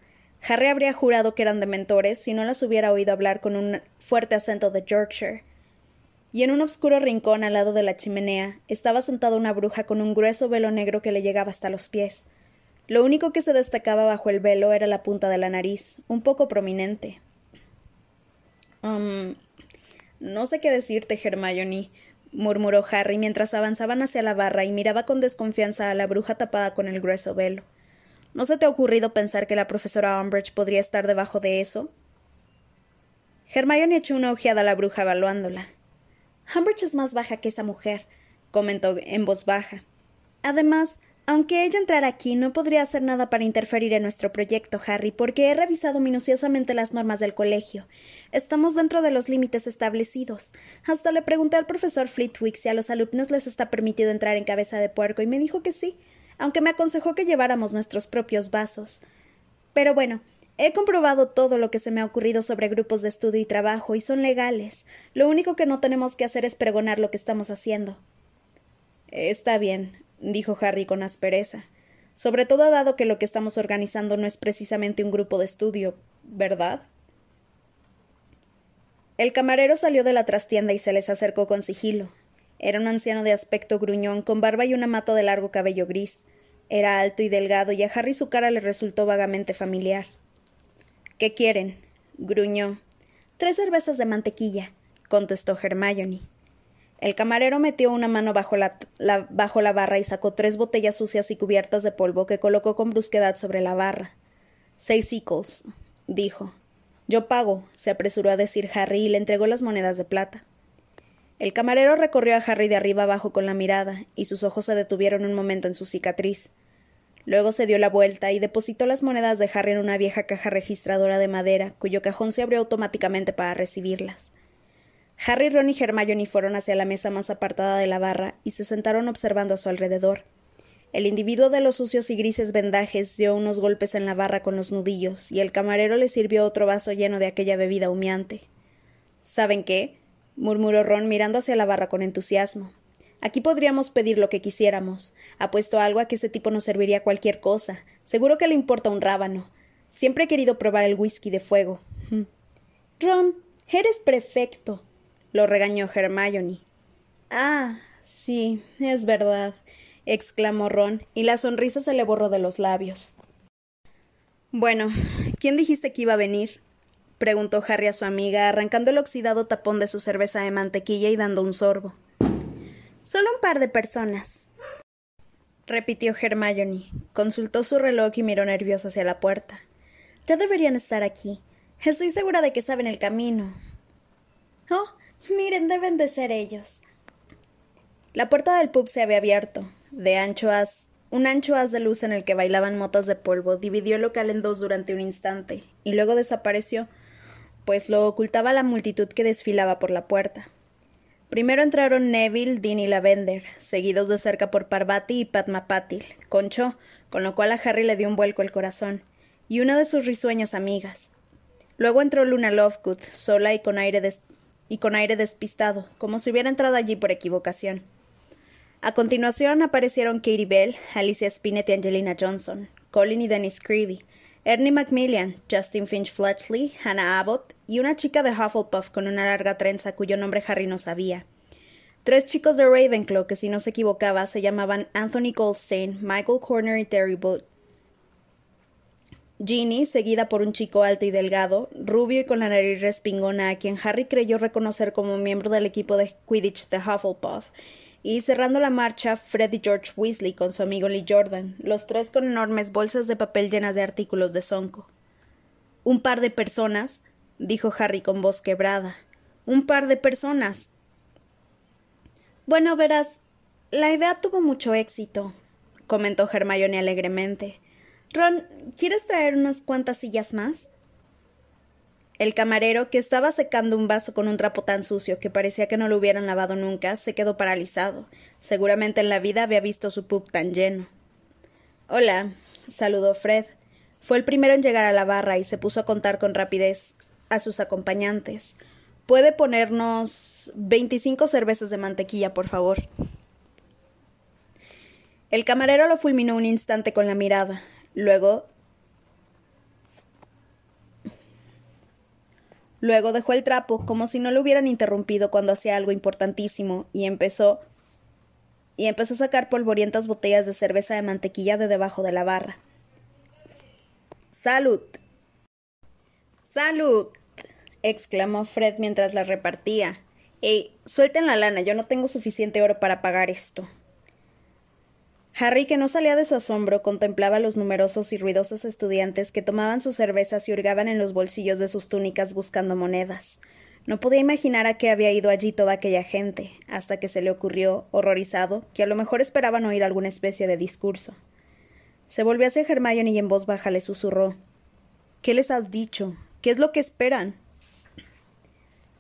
Harry 0.48 0.68
habría 0.68 0.92
jurado 0.92 1.36
que 1.36 1.44
eran 1.44 1.60
dementores 1.60 2.18
si 2.20 2.34
no 2.34 2.44
las 2.44 2.64
hubiera 2.64 2.92
oído 2.92 3.14
hablar 3.14 3.40
con 3.40 3.56
un 3.56 3.82
fuerte 4.00 4.36
acento 4.36 4.72
de 4.72 4.84
Yorkshire. 4.84 5.44
Y 6.32 6.42
en 6.44 6.52
un 6.52 6.62
oscuro 6.62 7.00
rincón 7.00 7.44
al 7.44 7.54
lado 7.54 7.74
de 7.74 7.84
la 7.84 7.96
chimenea 7.96 8.60
estaba 8.68 9.04
sentada 9.04 9.38
una 9.38 9.54
bruja 9.54 9.84
con 9.84 10.02
un 10.02 10.16
grueso 10.16 10.50
velo 10.50 10.72
negro 10.72 11.02
que 11.02 11.12
le 11.12 11.22
llegaba 11.22 11.52
hasta 11.52 11.70
los 11.70 11.88
pies. 11.88 12.26
Lo 12.88 13.06
único 13.06 13.32
que 13.32 13.42
se 13.42 13.54
destacaba 13.54 14.04
bajo 14.04 14.30
el 14.30 14.40
velo 14.40 14.74
era 14.74 14.88
la 14.88 15.04
punta 15.04 15.30
de 15.30 15.38
la 15.38 15.50
nariz, 15.50 16.02
un 16.08 16.22
poco 16.22 16.48
prominente. 16.48 17.22
Um, 18.82 19.36
no 20.20 20.46
sé 20.48 20.60
qué 20.60 20.72
decirte, 20.72 21.18
Hermione, 21.24 21.90
murmuró 22.34 22.84
Harry 22.92 23.18
mientras 23.18 23.54
avanzaban 23.54 24.02
hacia 24.02 24.22
la 24.22 24.34
barra 24.34 24.66
y 24.66 24.72
miraba 24.72 25.06
con 25.06 25.22
desconfianza 25.22 25.90
a 25.90 25.94
la 25.96 26.08
bruja 26.08 26.36
tapada 26.36 26.74
con 26.74 26.88
el 26.88 27.00
grueso 27.00 27.36
velo. 27.36 27.64
¿No 28.34 28.46
se 28.46 28.58
te 28.58 28.66
ha 28.66 28.70
ocurrido 28.70 29.14
pensar 29.14 29.48
que 29.48 29.56
la 29.56 29.68
profesora 29.68 30.20
Umbridge 30.20 30.54
podría 30.54 30.80
estar 30.80 31.06
debajo 31.08 31.40
de 31.40 31.62
eso? 31.62 31.92
Hermione 33.54 33.98
echó 33.98 34.16
una 34.16 34.32
ojeada 34.32 34.62
a 34.62 34.64
la 34.64 34.76
bruja 34.76 35.04
evaluándola. 35.04 35.68
Umbridge 36.56 36.84
es 36.84 36.96
más 36.96 37.14
baja 37.14 37.38
que 37.38 37.50
esa 37.50 37.64
mujer, 37.64 38.08
comentó 38.50 38.96
en 39.00 39.26
voz 39.26 39.46
baja. 39.46 39.84
Además, 40.42 41.00
aunque 41.26 41.64
ella 41.66 41.80
entrara 41.80 42.08
aquí, 42.08 42.36
no 42.36 42.52
podría 42.52 42.82
hacer 42.82 43.02
nada 43.02 43.30
para 43.30 43.46
interferir 43.46 43.94
en 43.94 44.02
nuestro 44.02 44.34
proyecto, 44.34 44.82
Harry, 44.86 45.12
porque 45.12 45.50
he 45.50 45.54
revisado 45.54 46.02
minuciosamente 46.02 46.74
las 46.74 46.94
normas 46.94 47.20
del 47.20 47.34
colegio. 47.34 47.88
Estamos 48.34 48.76
dentro 48.76 49.02
de 49.02 49.12
los 49.12 49.30
límites 49.30 49.66
establecidos. 49.66 50.52
Hasta 50.86 51.14
le 51.14 51.22
pregunté 51.22 51.56
al 51.56 51.66
profesor 51.66 52.10
Flitwick 52.10 52.58
si 52.58 52.68
a 52.68 52.74
los 52.74 52.90
alumnos 52.90 53.32
les 53.32 53.48
está 53.48 53.70
permitido 53.70 54.12
entrar 54.12 54.36
en 54.36 54.44
cabeza 54.44 54.80
de 54.80 54.90
puerco 54.90 55.22
y 55.22 55.28
me 55.28 55.40
dijo 55.40 55.64
que 55.64 55.72
sí, 55.72 55.98
aunque 56.38 56.60
me 56.60 56.72
aconsejó 56.72 57.16
que 57.16 57.26
lleváramos 57.26 57.72
nuestros 57.72 58.06
propios 58.06 58.52
vasos. 58.52 59.02
Pero 59.74 59.94
bueno, 59.94 60.20
he 60.58 60.74
comprobado 60.74 61.30
todo 61.30 61.58
lo 61.58 61.72
que 61.72 61.80
se 61.80 61.92
me 61.92 62.02
ha 62.02 62.06
ocurrido 62.06 62.42
sobre 62.42 62.68
grupos 62.68 63.02
de 63.02 63.08
estudio 63.08 63.40
y 63.40 63.46
trabajo 63.46 63.96
y 63.96 64.02
son 64.02 64.22
legales. 64.22 64.86
Lo 65.14 65.30
único 65.30 65.56
que 65.56 65.66
no 65.68 65.80
tenemos 65.80 66.18
que 66.18 66.26
hacer 66.26 66.44
es 66.44 66.56
pregonar 66.56 67.00
lo 67.00 67.12
que 67.12 67.18
estamos 67.18 67.50
haciendo. 67.50 67.98
Está 69.08 69.58
bien, 69.58 70.03
dijo 70.24 70.58
Harry 70.62 70.86
con 70.86 71.04
aspereza. 71.04 71.66
Sobre 72.16 72.46
todo 72.46 72.70
dado 72.72 72.96
que 72.96 73.06
lo 73.06 73.20
que 73.20 73.26
estamos 73.26 73.58
organizando 73.58 74.18
no 74.18 74.26
es 74.26 74.38
precisamente 74.38 75.04
un 75.04 75.12
grupo 75.12 75.38
de 75.38 75.46
estudio, 75.46 75.96
¿verdad? 76.24 76.84
El 79.18 79.34
camarero 79.34 79.76
salió 79.76 80.04
de 80.04 80.14
la 80.14 80.26
trastienda 80.26 80.74
y 80.74 80.80
se 80.80 80.94
les 80.94 81.10
acercó 81.10 81.46
con 81.46 81.62
sigilo. 81.62 82.10
Era 82.60 82.80
un 82.80 82.88
anciano 82.88 83.24
de 83.24 83.34
aspecto 83.34 83.78
gruñón, 83.78 84.22
con 84.22 84.42
barba 84.42 84.66
y 84.66 84.74
una 84.74 84.88
mata 84.88 85.14
de 85.14 85.24
largo 85.24 85.52
cabello 85.52 85.86
gris. 85.86 86.20
Era 86.70 87.00
alto 87.02 87.22
y 87.22 87.30
delgado, 87.30 87.72
y 87.74 87.84
a 87.84 87.92
Harry 87.94 88.14
su 88.14 88.30
cara 88.30 88.50
le 88.52 88.60
resultó 88.60 89.06
vagamente 89.06 89.54
familiar. 89.54 90.06
¿Qué 91.18 91.34
quieren? 91.34 91.76
gruñó. 92.18 92.80
Tres 93.38 93.58
cervezas 93.58 93.98
de 93.98 94.06
mantequilla, 94.06 94.72
contestó 95.10 95.58
Hermione. 95.62 96.22
El 97.04 97.16
camarero 97.16 97.60
metió 97.60 97.92
una 97.92 98.08
mano 98.08 98.32
bajo 98.32 98.56
la, 98.56 98.78
bajo 99.30 99.62
la 99.62 99.74
barra 99.74 100.00
y 100.00 100.06
sacó 100.06 100.32
tres 100.32 100.56
botellas 100.56 100.96
sucias 100.96 101.32
y 101.32 101.36
cubiertas 101.36 101.84
de 101.84 101.92
polvo 101.92 102.26
que 102.26 102.40
colocó 102.40 102.78
con 102.78 102.92
brusquedad 102.92 103.36
sobre 103.36 103.60
la 103.60 103.74
barra. 103.74 104.16
Seis 104.78 105.10
sickles, 105.10 105.66
dijo. 106.08 106.54
Yo 107.10 107.28
pago, 107.28 107.66
se 107.76 107.90
apresuró 107.90 108.32
a 108.32 108.38
decir 108.38 108.70
Harry 108.74 109.02
y 109.02 109.10
le 109.10 109.18
entregó 109.18 109.48
las 109.48 109.62
monedas 109.62 109.98
de 109.98 110.06
plata. 110.06 110.46
El 111.40 111.52
camarero 111.52 111.98
recorrió 111.98 112.36
a 112.36 112.38
Harry 112.38 112.70
de 112.70 112.78
arriba 112.78 113.04
abajo 113.04 113.34
con 113.34 113.46
la 113.46 113.54
mirada, 113.54 114.06
y 114.16 114.24
sus 114.24 114.44
ojos 114.44 114.64
se 114.64 114.74
detuvieron 114.74 115.26
un 115.26 115.34
momento 115.34 115.68
en 115.68 115.76
su 115.76 115.84
cicatriz. 115.84 116.52
Luego 117.26 117.52
se 117.52 117.68
dio 117.68 117.80
la 117.80 117.90
vuelta 117.90 118.32
y 118.32 118.40
depositó 118.40 118.86
las 118.86 119.04
monedas 119.04 119.40
de 119.40 119.52
Harry 119.54 119.74
en 119.74 119.80
una 119.80 119.98
vieja 119.98 120.24
caja 120.24 120.50
registradora 120.50 121.20
de 121.20 121.28
madera, 121.28 121.74
cuyo 121.80 122.02
cajón 122.02 122.32
se 122.32 122.44
abrió 122.44 122.60
automáticamente 122.60 123.34
para 123.34 123.56
recibirlas. 123.56 124.32
Harry, 125.26 125.50
Ron 125.50 125.70
y 125.70 125.76
Hermione 125.80 126.26
fueron 126.26 126.56
hacia 126.56 126.76
la 126.76 126.86
mesa 126.86 127.10
más 127.10 127.30
apartada 127.30 127.78
de 127.78 127.88
la 127.88 128.00
barra 128.00 128.36
y 128.44 128.52
se 128.52 128.64
sentaron 128.64 129.08
observando 129.08 129.54
a 129.54 129.58
su 129.58 129.70
alrededor. 129.70 130.24
El 130.92 131.08
individuo 131.08 131.50
de 131.50 131.60
los 131.60 131.78
sucios 131.78 132.10
y 132.12 132.16
grises 132.16 132.52
vendajes 132.52 133.18
dio 133.18 133.36
unos 133.36 133.60
golpes 133.60 133.96
en 133.96 134.06
la 134.06 134.14
barra 134.14 134.44
con 134.44 134.56
los 134.56 134.72
nudillos, 134.72 135.32
y 135.32 135.40
el 135.40 135.52
camarero 135.52 135.98
le 135.98 136.08
sirvió 136.08 136.46
otro 136.46 136.68
vaso 136.68 136.92
lleno 136.92 137.18
de 137.18 137.26
aquella 137.26 137.56
bebida 137.56 137.90
humeante. 137.90 138.42
¿Saben 139.22 139.64
qué? 139.64 139.98
murmuró 140.36 140.84
Ron 140.84 141.08
mirando 141.08 141.40
hacia 141.40 141.56
la 141.56 141.66
barra 141.66 141.90
con 141.90 142.04
entusiasmo. 142.04 142.72
Aquí 143.22 143.42
podríamos 143.42 143.90
pedir 143.90 144.18
lo 144.18 144.30
que 144.30 144.42
quisiéramos. 144.42 145.16
Apuesto 145.40 145.80
algo 145.80 146.00
a 146.00 146.06
que 146.10 146.16
ese 146.16 146.30
tipo 146.30 146.52
nos 146.52 146.66
serviría 146.66 147.04
cualquier 147.04 147.40
cosa. 147.40 147.80
Seguro 148.04 148.38
que 148.38 148.48
le 148.48 148.54
importa 148.54 148.90
un 148.90 149.02
rábano. 149.02 149.50
Siempre 149.90 150.26
he 150.26 150.28
querido 150.28 150.60
probar 150.60 150.84
el 150.84 150.96
whisky 150.96 151.30
de 151.30 151.40
fuego. 151.40 151.80
Ron, 153.00 153.36
eres 153.68 153.98
perfecto, 154.04 154.84
lo 155.34 155.48
regañó 155.48 155.90
Hermione. 155.94 156.60
Ah, 157.30 157.80
sí, 158.04 158.64
es 158.80 159.06
verdad, 159.06 159.56
exclamó 160.06 160.70
Ron, 160.70 161.04
y 161.14 161.24
la 161.24 161.38
sonrisa 161.38 161.82
se 161.82 161.94
le 161.94 162.04
borró 162.04 162.30
de 162.30 162.40
los 162.40 162.60
labios. 162.60 163.14
Bueno, 164.52 164.90
¿quién 165.40 165.58
dijiste 165.58 165.92
que 165.92 166.04
iba 166.04 166.14
a 166.14 166.18
venir? 166.18 166.62
preguntó 167.18 167.64
Harry 167.68 167.88
a 167.88 167.94
su 167.94 168.06
amiga, 168.06 168.50
arrancando 168.50 168.92
el 168.92 168.98
oxidado 168.98 169.48
tapón 169.48 169.80
de 169.80 169.88
su 169.88 170.00
cerveza 170.00 170.42
de 170.42 170.52
mantequilla 170.52 171.10
y 171.10 171.16
dando 171.16 171.42
un 171.42 171.54
sorbo. 171.54 171.94
Solo 173.04 173.30
un 173.34 173.42
par 173.42 173.60
de 173.60 173.68
personas. 173.68 174.48
repitió 175.66 176.14
Hermione. 176.20 176.92
Consultó 177.14 177.64
su 177.64 177.80
reloj 177.80 178.12
y 178.16 178.24
miró 178.24 178.46
nerviosa 178.46 178.90
hacia 178.90 179.04
la 179.04 179.20
puerta. 179.20 179.62
Ya 180.28 180.38
deberían 180.38 180.76
estar 180.76 181.04
aquí. 181.04 181.40
Estoy 181.82 182.12
segura 182.12 182.42
de 182.42 182.54
que 182.54 182.62
saben 182.62 182.88
el 182.88 183.00
camino. 183.00 183.54
Oh, 184.70 184.86
Miren, 185.30 185.68
deben 185.68 185.98
de 185.98 186.08
ser 186.08 186.32
ellos. 186.32 186.82
La 188.14 188.30
puerta 188.30 188.58
del 188.60 188.70
pub 188.70 188.88
se 188.88 189.02
había 189.02 189.18
abierto. 189.18 189.68
de 189.92 190.18
ancho 190.18 190.50
haz, 190.50 190.90
un 191.12 191.28
ancho 191.28 191.56
haz 191.56 191.72
de 191.72 191.80
luz 191.80 192.02
en 192.02 192.12
el 192.12 192.24
que 192.24 192.34
bailaban 192.34 192.78
motas 192.78 193.06
de 193.06 193.16
polvo, 193.16 193.58
dividió 193.58 193.96
el 193.96 194.02
local 194.02 194.32
en 194.32 194.42
dos 194.42 194.60
durante 194.60 194.94
un 194.94 195.02
instante, 195.02 195.64
y 195.84 195.94
luego 195.94 196.16
desapareció, 196.16 196.88
pues 197.66 197.90
lo 197.90 198.08
ocultaba 198.08 198.52
la 198.54 198.64
multitud 198.64 199.08
que 199.08 199.24
desfilaba 199.24 199.78
por 199.78 199.92
la 199.92 200.08
puerta. 200.08 200.50
Primero 201.30 201.62
entraron 201.62 202.12
Neville, 202.12 202.60
Dean 202.60 202.80
y 202.80 202.88
Lavender, 202.88 203.44
seguidos 203.58 204.08
de 204.10 204.18
cerca 204.18 204.52
por 204.52 204.68
Parvati 204.68 205.22
y 205.22 205.26
Padma 205.26 205.68
Patil, 205.68 206.06
Concho, 206.30 206.78
con 207.10 207.24
lo 207.24 207.36
cual 207.36 207.52
a 207.52 207.62
Harry 207.64 207.84
le 207.84 207.96
dio 207.96 208.08
un 208.08 208.16
vuelco 208.16 208.42
el 208.42 208.52
corazón, 208.52 209.04
y 209.48 209.60
una 209.60 209.78
de 209.78 209.86
sus 209.86 210.06
risueñas 210.06 210.56
amigas. 210.56 211.12
Luego 211.78 212.02
entró 212.02 212.26
Luna 212.26 212.50
Lovegood, 212.52 213.00
sola 213.14 213.54
y 213.54 213.60
con 213.60 213.78
aire, 213.78 214.02
y 214.70 214.78
con 214.78 214.96
aire 214.96 215.16
despistado, 215.16 215.88
como 215.98 216.20
si 216.20 216.32
hubiera 216.32 216.50
entrado 216.50 216.76
allí 216.76 216.96
por 216.96 217.12
equivocación. 217.12 217.84
A 218.82 218.94
continuación 218.94 219.62
aparecieron 219.62 220.18
Katie 220.18 220.46
Bell, 220.46 220.76
Alicia 220.94 221.30
Spinett 221.30 221.70
y 221.70 221.74
Angelina 221.74 222.18
Johnson, 222.20 222.70
Colin 222.92 223.22
y 223.22 223.28
Dennis 223.28 223.60
Creevy, 223.60 224.04
Ernie 224.46 224.74
Macmillan, 224.74 225.38
Justin 225.50 225.88
Finch 225.88 226.12
Fletchley, 226.12 226.74
Hannah 226.84 227.20
Abbott 227.20 227.54
y 227.66 227.80
una 227.80 227.96
chica 227.96 228.24
de 228.24 228.32
Hufflepuff 228.32 228.90
con 228.90 229.08
una 229.08 229.26
larga 229.26 229.58
trenza 229.58 229.96
cuyo 229.96 230.18
nombre 230.18 230.44
Harry 230.46 230.68
no 230.68 230.78
sabía. 230.78 231.26
Tres 232.04 232.26
chicos 232.26 232.58
de 232.58 232.66
Ravenclaw 232.66 233.26
que, 233.26 233.38
si 233.38 233.48
no 233.48 233.62
se 233.62 233.70
equivocaba, 233.70 234.26
se 234.26 234.42
llamaban 234.42 234.90
Anthony 234.94 235.32
Goldstein, 235.34 236.00
Michael 236.02 236.42
Corner 236.42 236.78
y 236.78 236.84
Terry 236.84 237.16
Booth. 237.16 237.46
Ginny, 239.40 239.86
seguida 239.86 240.30
por 240.30 240.42
un 240.42 240.54
chico 240.54 240.84
alto 240.84 241.06
y 241.06 241.12
delgado, 241.12 241.70
rubio 241.74 242.22
y 242.22 242.26
con 242.26 242.40
la 242.40 242.50
nariz 242.50 242.82
respingona, 242.82 243.50
a 243.50 243.56
quien 243.58 243.78
Harry 243.84 244.06
creyó 244.06 244.38
reconocer 244.38 244.94
como 244.94 245.18
miembro 245.18 245.50
del 245.50 245.66
equipo 245.66 245.98
de 245.98 246.16
Quidditch 246.30 246.70
de 246.70 246.78
Hufflepuff, 246.78 247.50
y 248.04 248.22
cerrando 248.22 248.60
la 248.60 248.70
marcha 248.70 249.18
Fred 249.18 249.52
y 249.54 249.62
George 249.64 249.92
Weasley 249.96 250.34
con 250.34 250.54
su 250.54 250.62
amigo 250.62 250.88
Lee 250.88 251.06
Jordan, 251.08 251.56
los 251.64 251.88
tres 251.88 252.12
con 252.12 252.26
enormes 252.26 252.72
bolsas 252.72 253.08
de 253.08 253.16
papel 253.16 253.50
llenas 253.50 253.76
de 253.76 253.82
artículos 253.82 254.34
de 254.34 254.42
Sonco. 254.42 254.88
Un 255.84 256.02
par 256.02 256.22
de 256.22 256.30
personas, 256.30 257.02
dijo 257.40 257.74
Harry 257.78 258.02
con 258.02 258.22
voz 258.22 258.42
quebrada. 258.42 258.98
Un 259.46 259.66
par 259.66 259.88
de 259.88 259.98
personas. 259.98 260.70
Bueno, 262.46 262.76
verás, 262.76 263.20
la 263.72 263.92
idea 263.92 264.22
tuvo 264.22 264.42
mucho 264.42 264.74
éxito, 264.74 265.34
comentó 265.88 266.30
Hermione 266.32 266.80
alegremente. 266.80 267.60
Ron, 268.14 268.48
¿quieres 268.78 269.06
traer 269.08 269.36
unas 269.36 269.64
cuantas 269.64 269.98
sillas 269.98 270.34
más? 270.34 270.70
El 272.20 272.36
camarero, 272.36 272.92
que 272.92 273.00
estaba 273.00 273.32
secando 273.32 273.76
un 273.76 273.88
vaso 273.88 274.14
con 274.14 274.28
un 274.28 274.38
trapo 274.38 274.64
tan 274.64 274.84
sucio 274.84 275.18
que 275.18 275.32
parecía 275.32 275.68
que 275.68 275.78
no 275.78 275.88
lo 275.88 275.98
hubieran 275.98 276.28
lavado 276.28 276.56
nunca, 276.56 276.96
se 276.96 277.16
quedó 277.16 277.38
paralizado. 277.38 278.06
Seguramente 278.40 279.02
en 279.02 279.10
la 279.10 279.20
vida 279.20 279.44
había 279.44 279.62
visto 279.62 279.90
su 279.90 280.06
pub 280.06 280.32
tan 280.32 280.54
lleno. 280.54 280.88
Hola, 281.90 282.34
saludó 282.68 283.16
Fred. 283.16 283.46
Fue 284.00 284.18
el 284.18 284.26
primero 284.26 284.54
en 284.54 284.62
llegar 284.62 284.86
a 284.86 284.94
la 284.94 285.06
barra 285.06 285.40
y 285.40 285.44
se 285.44 285.58
puso 285.58 285.80
a 285.80 285.86
contar 285.86 286.20
con 286.20 286.36
rapidez 286.36 286.94
a 287.30 287.40
sus 287.40 287.60
acompañantes. 287.60 288.56
¿Puede 289.08 289.32
ponernos 289.32 290.52
veinticinco 290.54 291.28
cervezas 291.28 291.72
de 291.72 291.78
mantequilla, 291.78 292.34
por 292.34 292.48
favor? 292.48 292.88
El 295.32 295.46
camarero 295.46 295.88
lo 295.88 295.98
fulminó 295.98 296.36
un 296.36 296.46
instante 296.46 296.94
con 296.94 297.08
la 297.08 297.16
mirada. 297.16 297.62
Luego 297.96 298.46
Luego 302.84 303.14
dejó 303.14 303.32
el 303.32 303.46
trapo, 303.46 303.86
como 303.86 304.08
si 304.08 304.20
no 304.20 304.30
lo 304.32 304.42
hubieran 304.42 304.68
interrumpido 304.68 305.32
cuando 305.32 305.54
hacía 305.54 305.78
algo 305.78 305.94
importantísimo, 305.94 306.86
y 306.92 307.06
empezó 307.06 307.62
y 308.76 308.88
empezó 308.88 309.14
a 309.14 309.18
sacar 309.18 309.48
polvorientas 309.48 310.06
botellas 310.06 310.46
de 310.46 310.54
cerveza 310.54 310.96
de 310.96 311.02
mantequilla 311.02 311.56
de 311.56 311.70
debajo 311.70 312.04
de 312.04 312.12
la 312.12 312.26
barra. 312.26 312.58
¡Salud! 314.32 314.82
¡Salud! 316.44 317.08
exclamó 317.84 318.44
Fred 318.44 318.76
mientras 318.80 319.14
la 319.14 319.24
repartía. 319.24 320.00
¡Ey! 320.42 320.76
Suelten 320.86 321.26
la 321.26 321.38
lana, 321.38 321.62
yo 321.62 321.76
no 321.76 321.86
tengo 321.86 322.10
suficiente 322.10 322.62
oro 322.62 322.82
para 322.82 323.02
pagar 323.02 323.30
esto. 323.30 323.66
Harry, 325.36 325.66
que 325.66 325.78
no 325.78 325.88
salía 325.88 326.16
de 326.16 326.26
su 326.26 326.36
asombro, 326.36 326.84
contemplaba 326.84 327.38
a 327.38 327.40
los 327.40 327.58
numerosos 327.58 328.14
y 328.14 328.18
ruidosos 328.18 328.66
estudiantes 328.66 329.32
que 329.32 329.42
tomaban 329.42 329.82
sus 329.82 329.96
cervezas 329.96 330.48
y 330.48 330.54
hurgaban 330.54 330.88
en 330.88 331.00
los 331.00 331.14
bolsillos 331.14 331.58
de 331.58 331.68
sus 331.68 331.90
túnicas 331.90 332.36
buscando 332.36 332.76
monedas. 332.76 333.40
No 333.88 334.00
podía 334.00 334.20
imaginar 334.20 334.68
a 334.68 334.78
qué 334.78 334.92
había 334.92 335.12
ido 335.12 335.30
allí 335.32 335.52
toda 335.52 335.74
aquella 335.74 336.04
gente, 336.04 336.52
hasta 336.68 336.98
que 336.98 337.08
se 337.08 337.22
le 337.22 337.32
ocurrió, 337.32 337.88
horrorizado, 337.90 338.64
que 338.74 338.84
a 338.84 338.86
lo 338.86 338.96
mejor 338.96 339.22
esperaban 339.22 339.66
oír 339.66 339.84
alguna 339.84 340.08
especie 340.08 340.46
de 340.46 340.56
discurso. 340.56 341.16
Se 342.08 342.24
volvió 342.24 342.48
hacia 342.48 342.62
Hermione 342.62 343.10
y 343.10 343.18
en 343.18 343.28
voz 343.28 343.46
baja 343.46 343.72
le 343.72 343.80
susurró 343.80 344.36
¿Qué 345.24 345.34
les 345.34 345.52
has 345.52 345.72
dicho? 345.72 346.16
¿Qué 346.42 346.52
es 346.52 346.60
lo 346.60 346.72
que 346.72 346.80
esperan? 346.80 347.36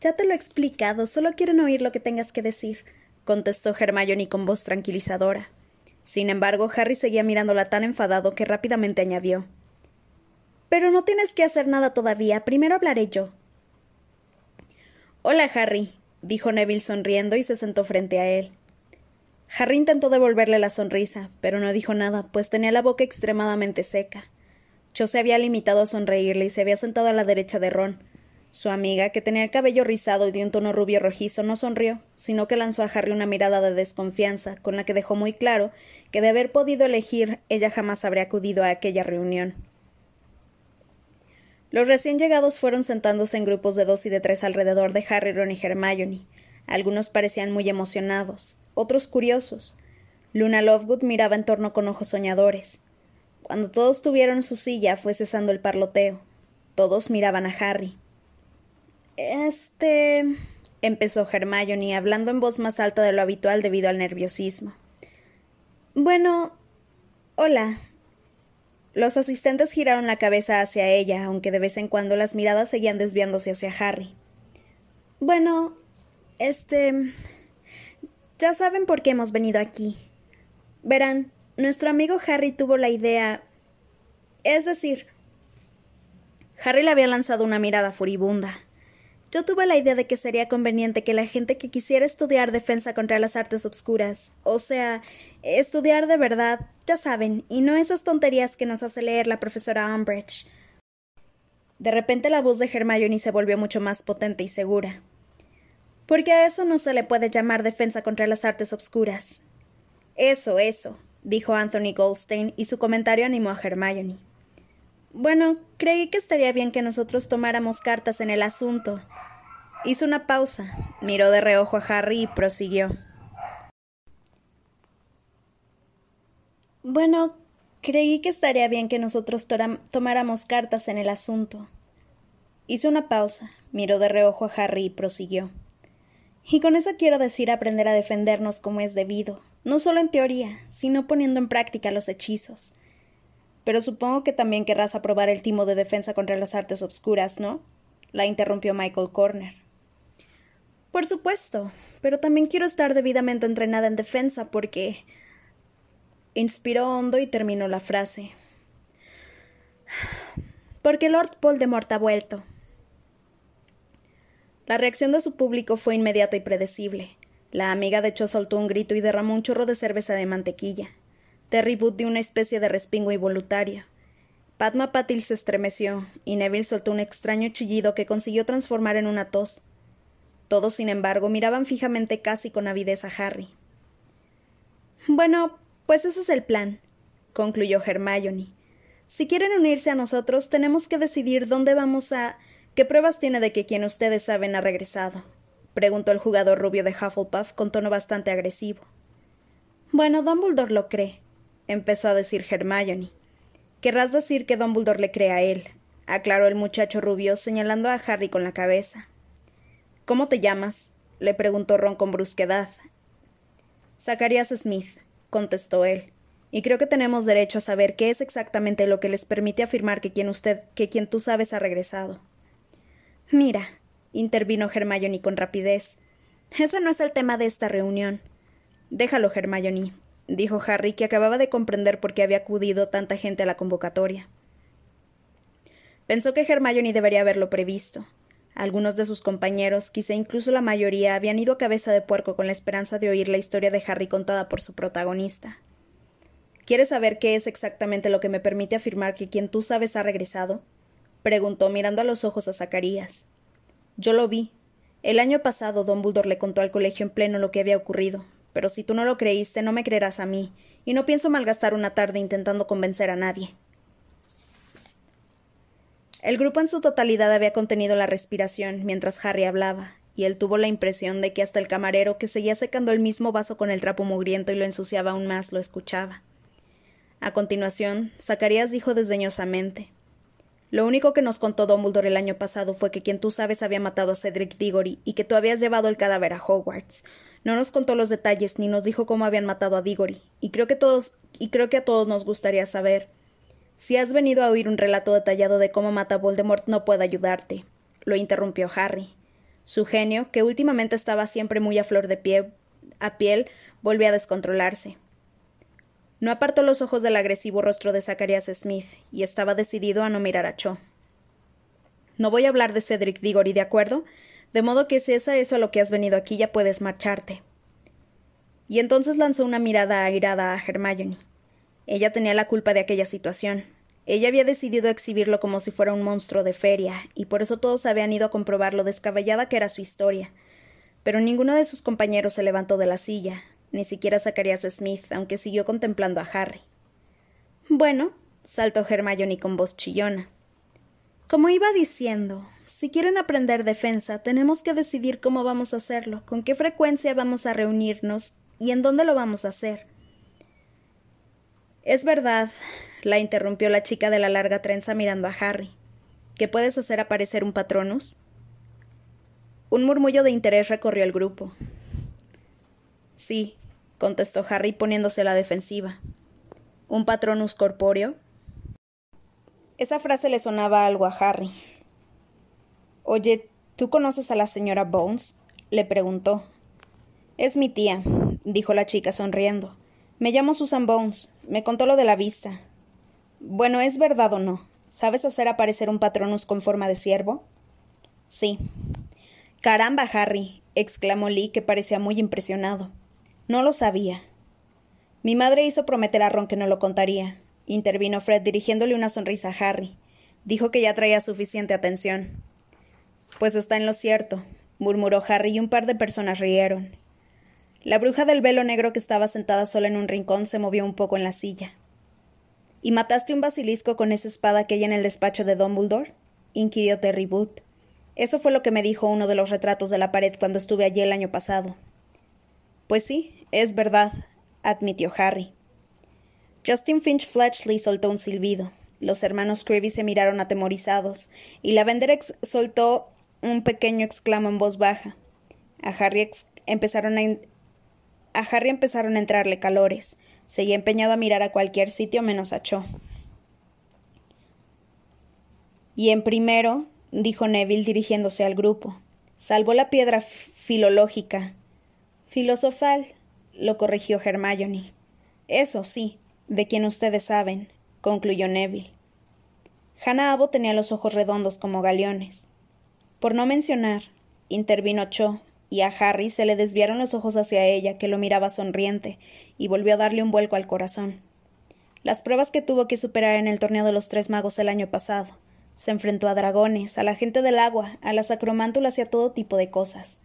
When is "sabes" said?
221.20-221.54, 249.62-249.96, 283.32-283.64, 384.90-385.26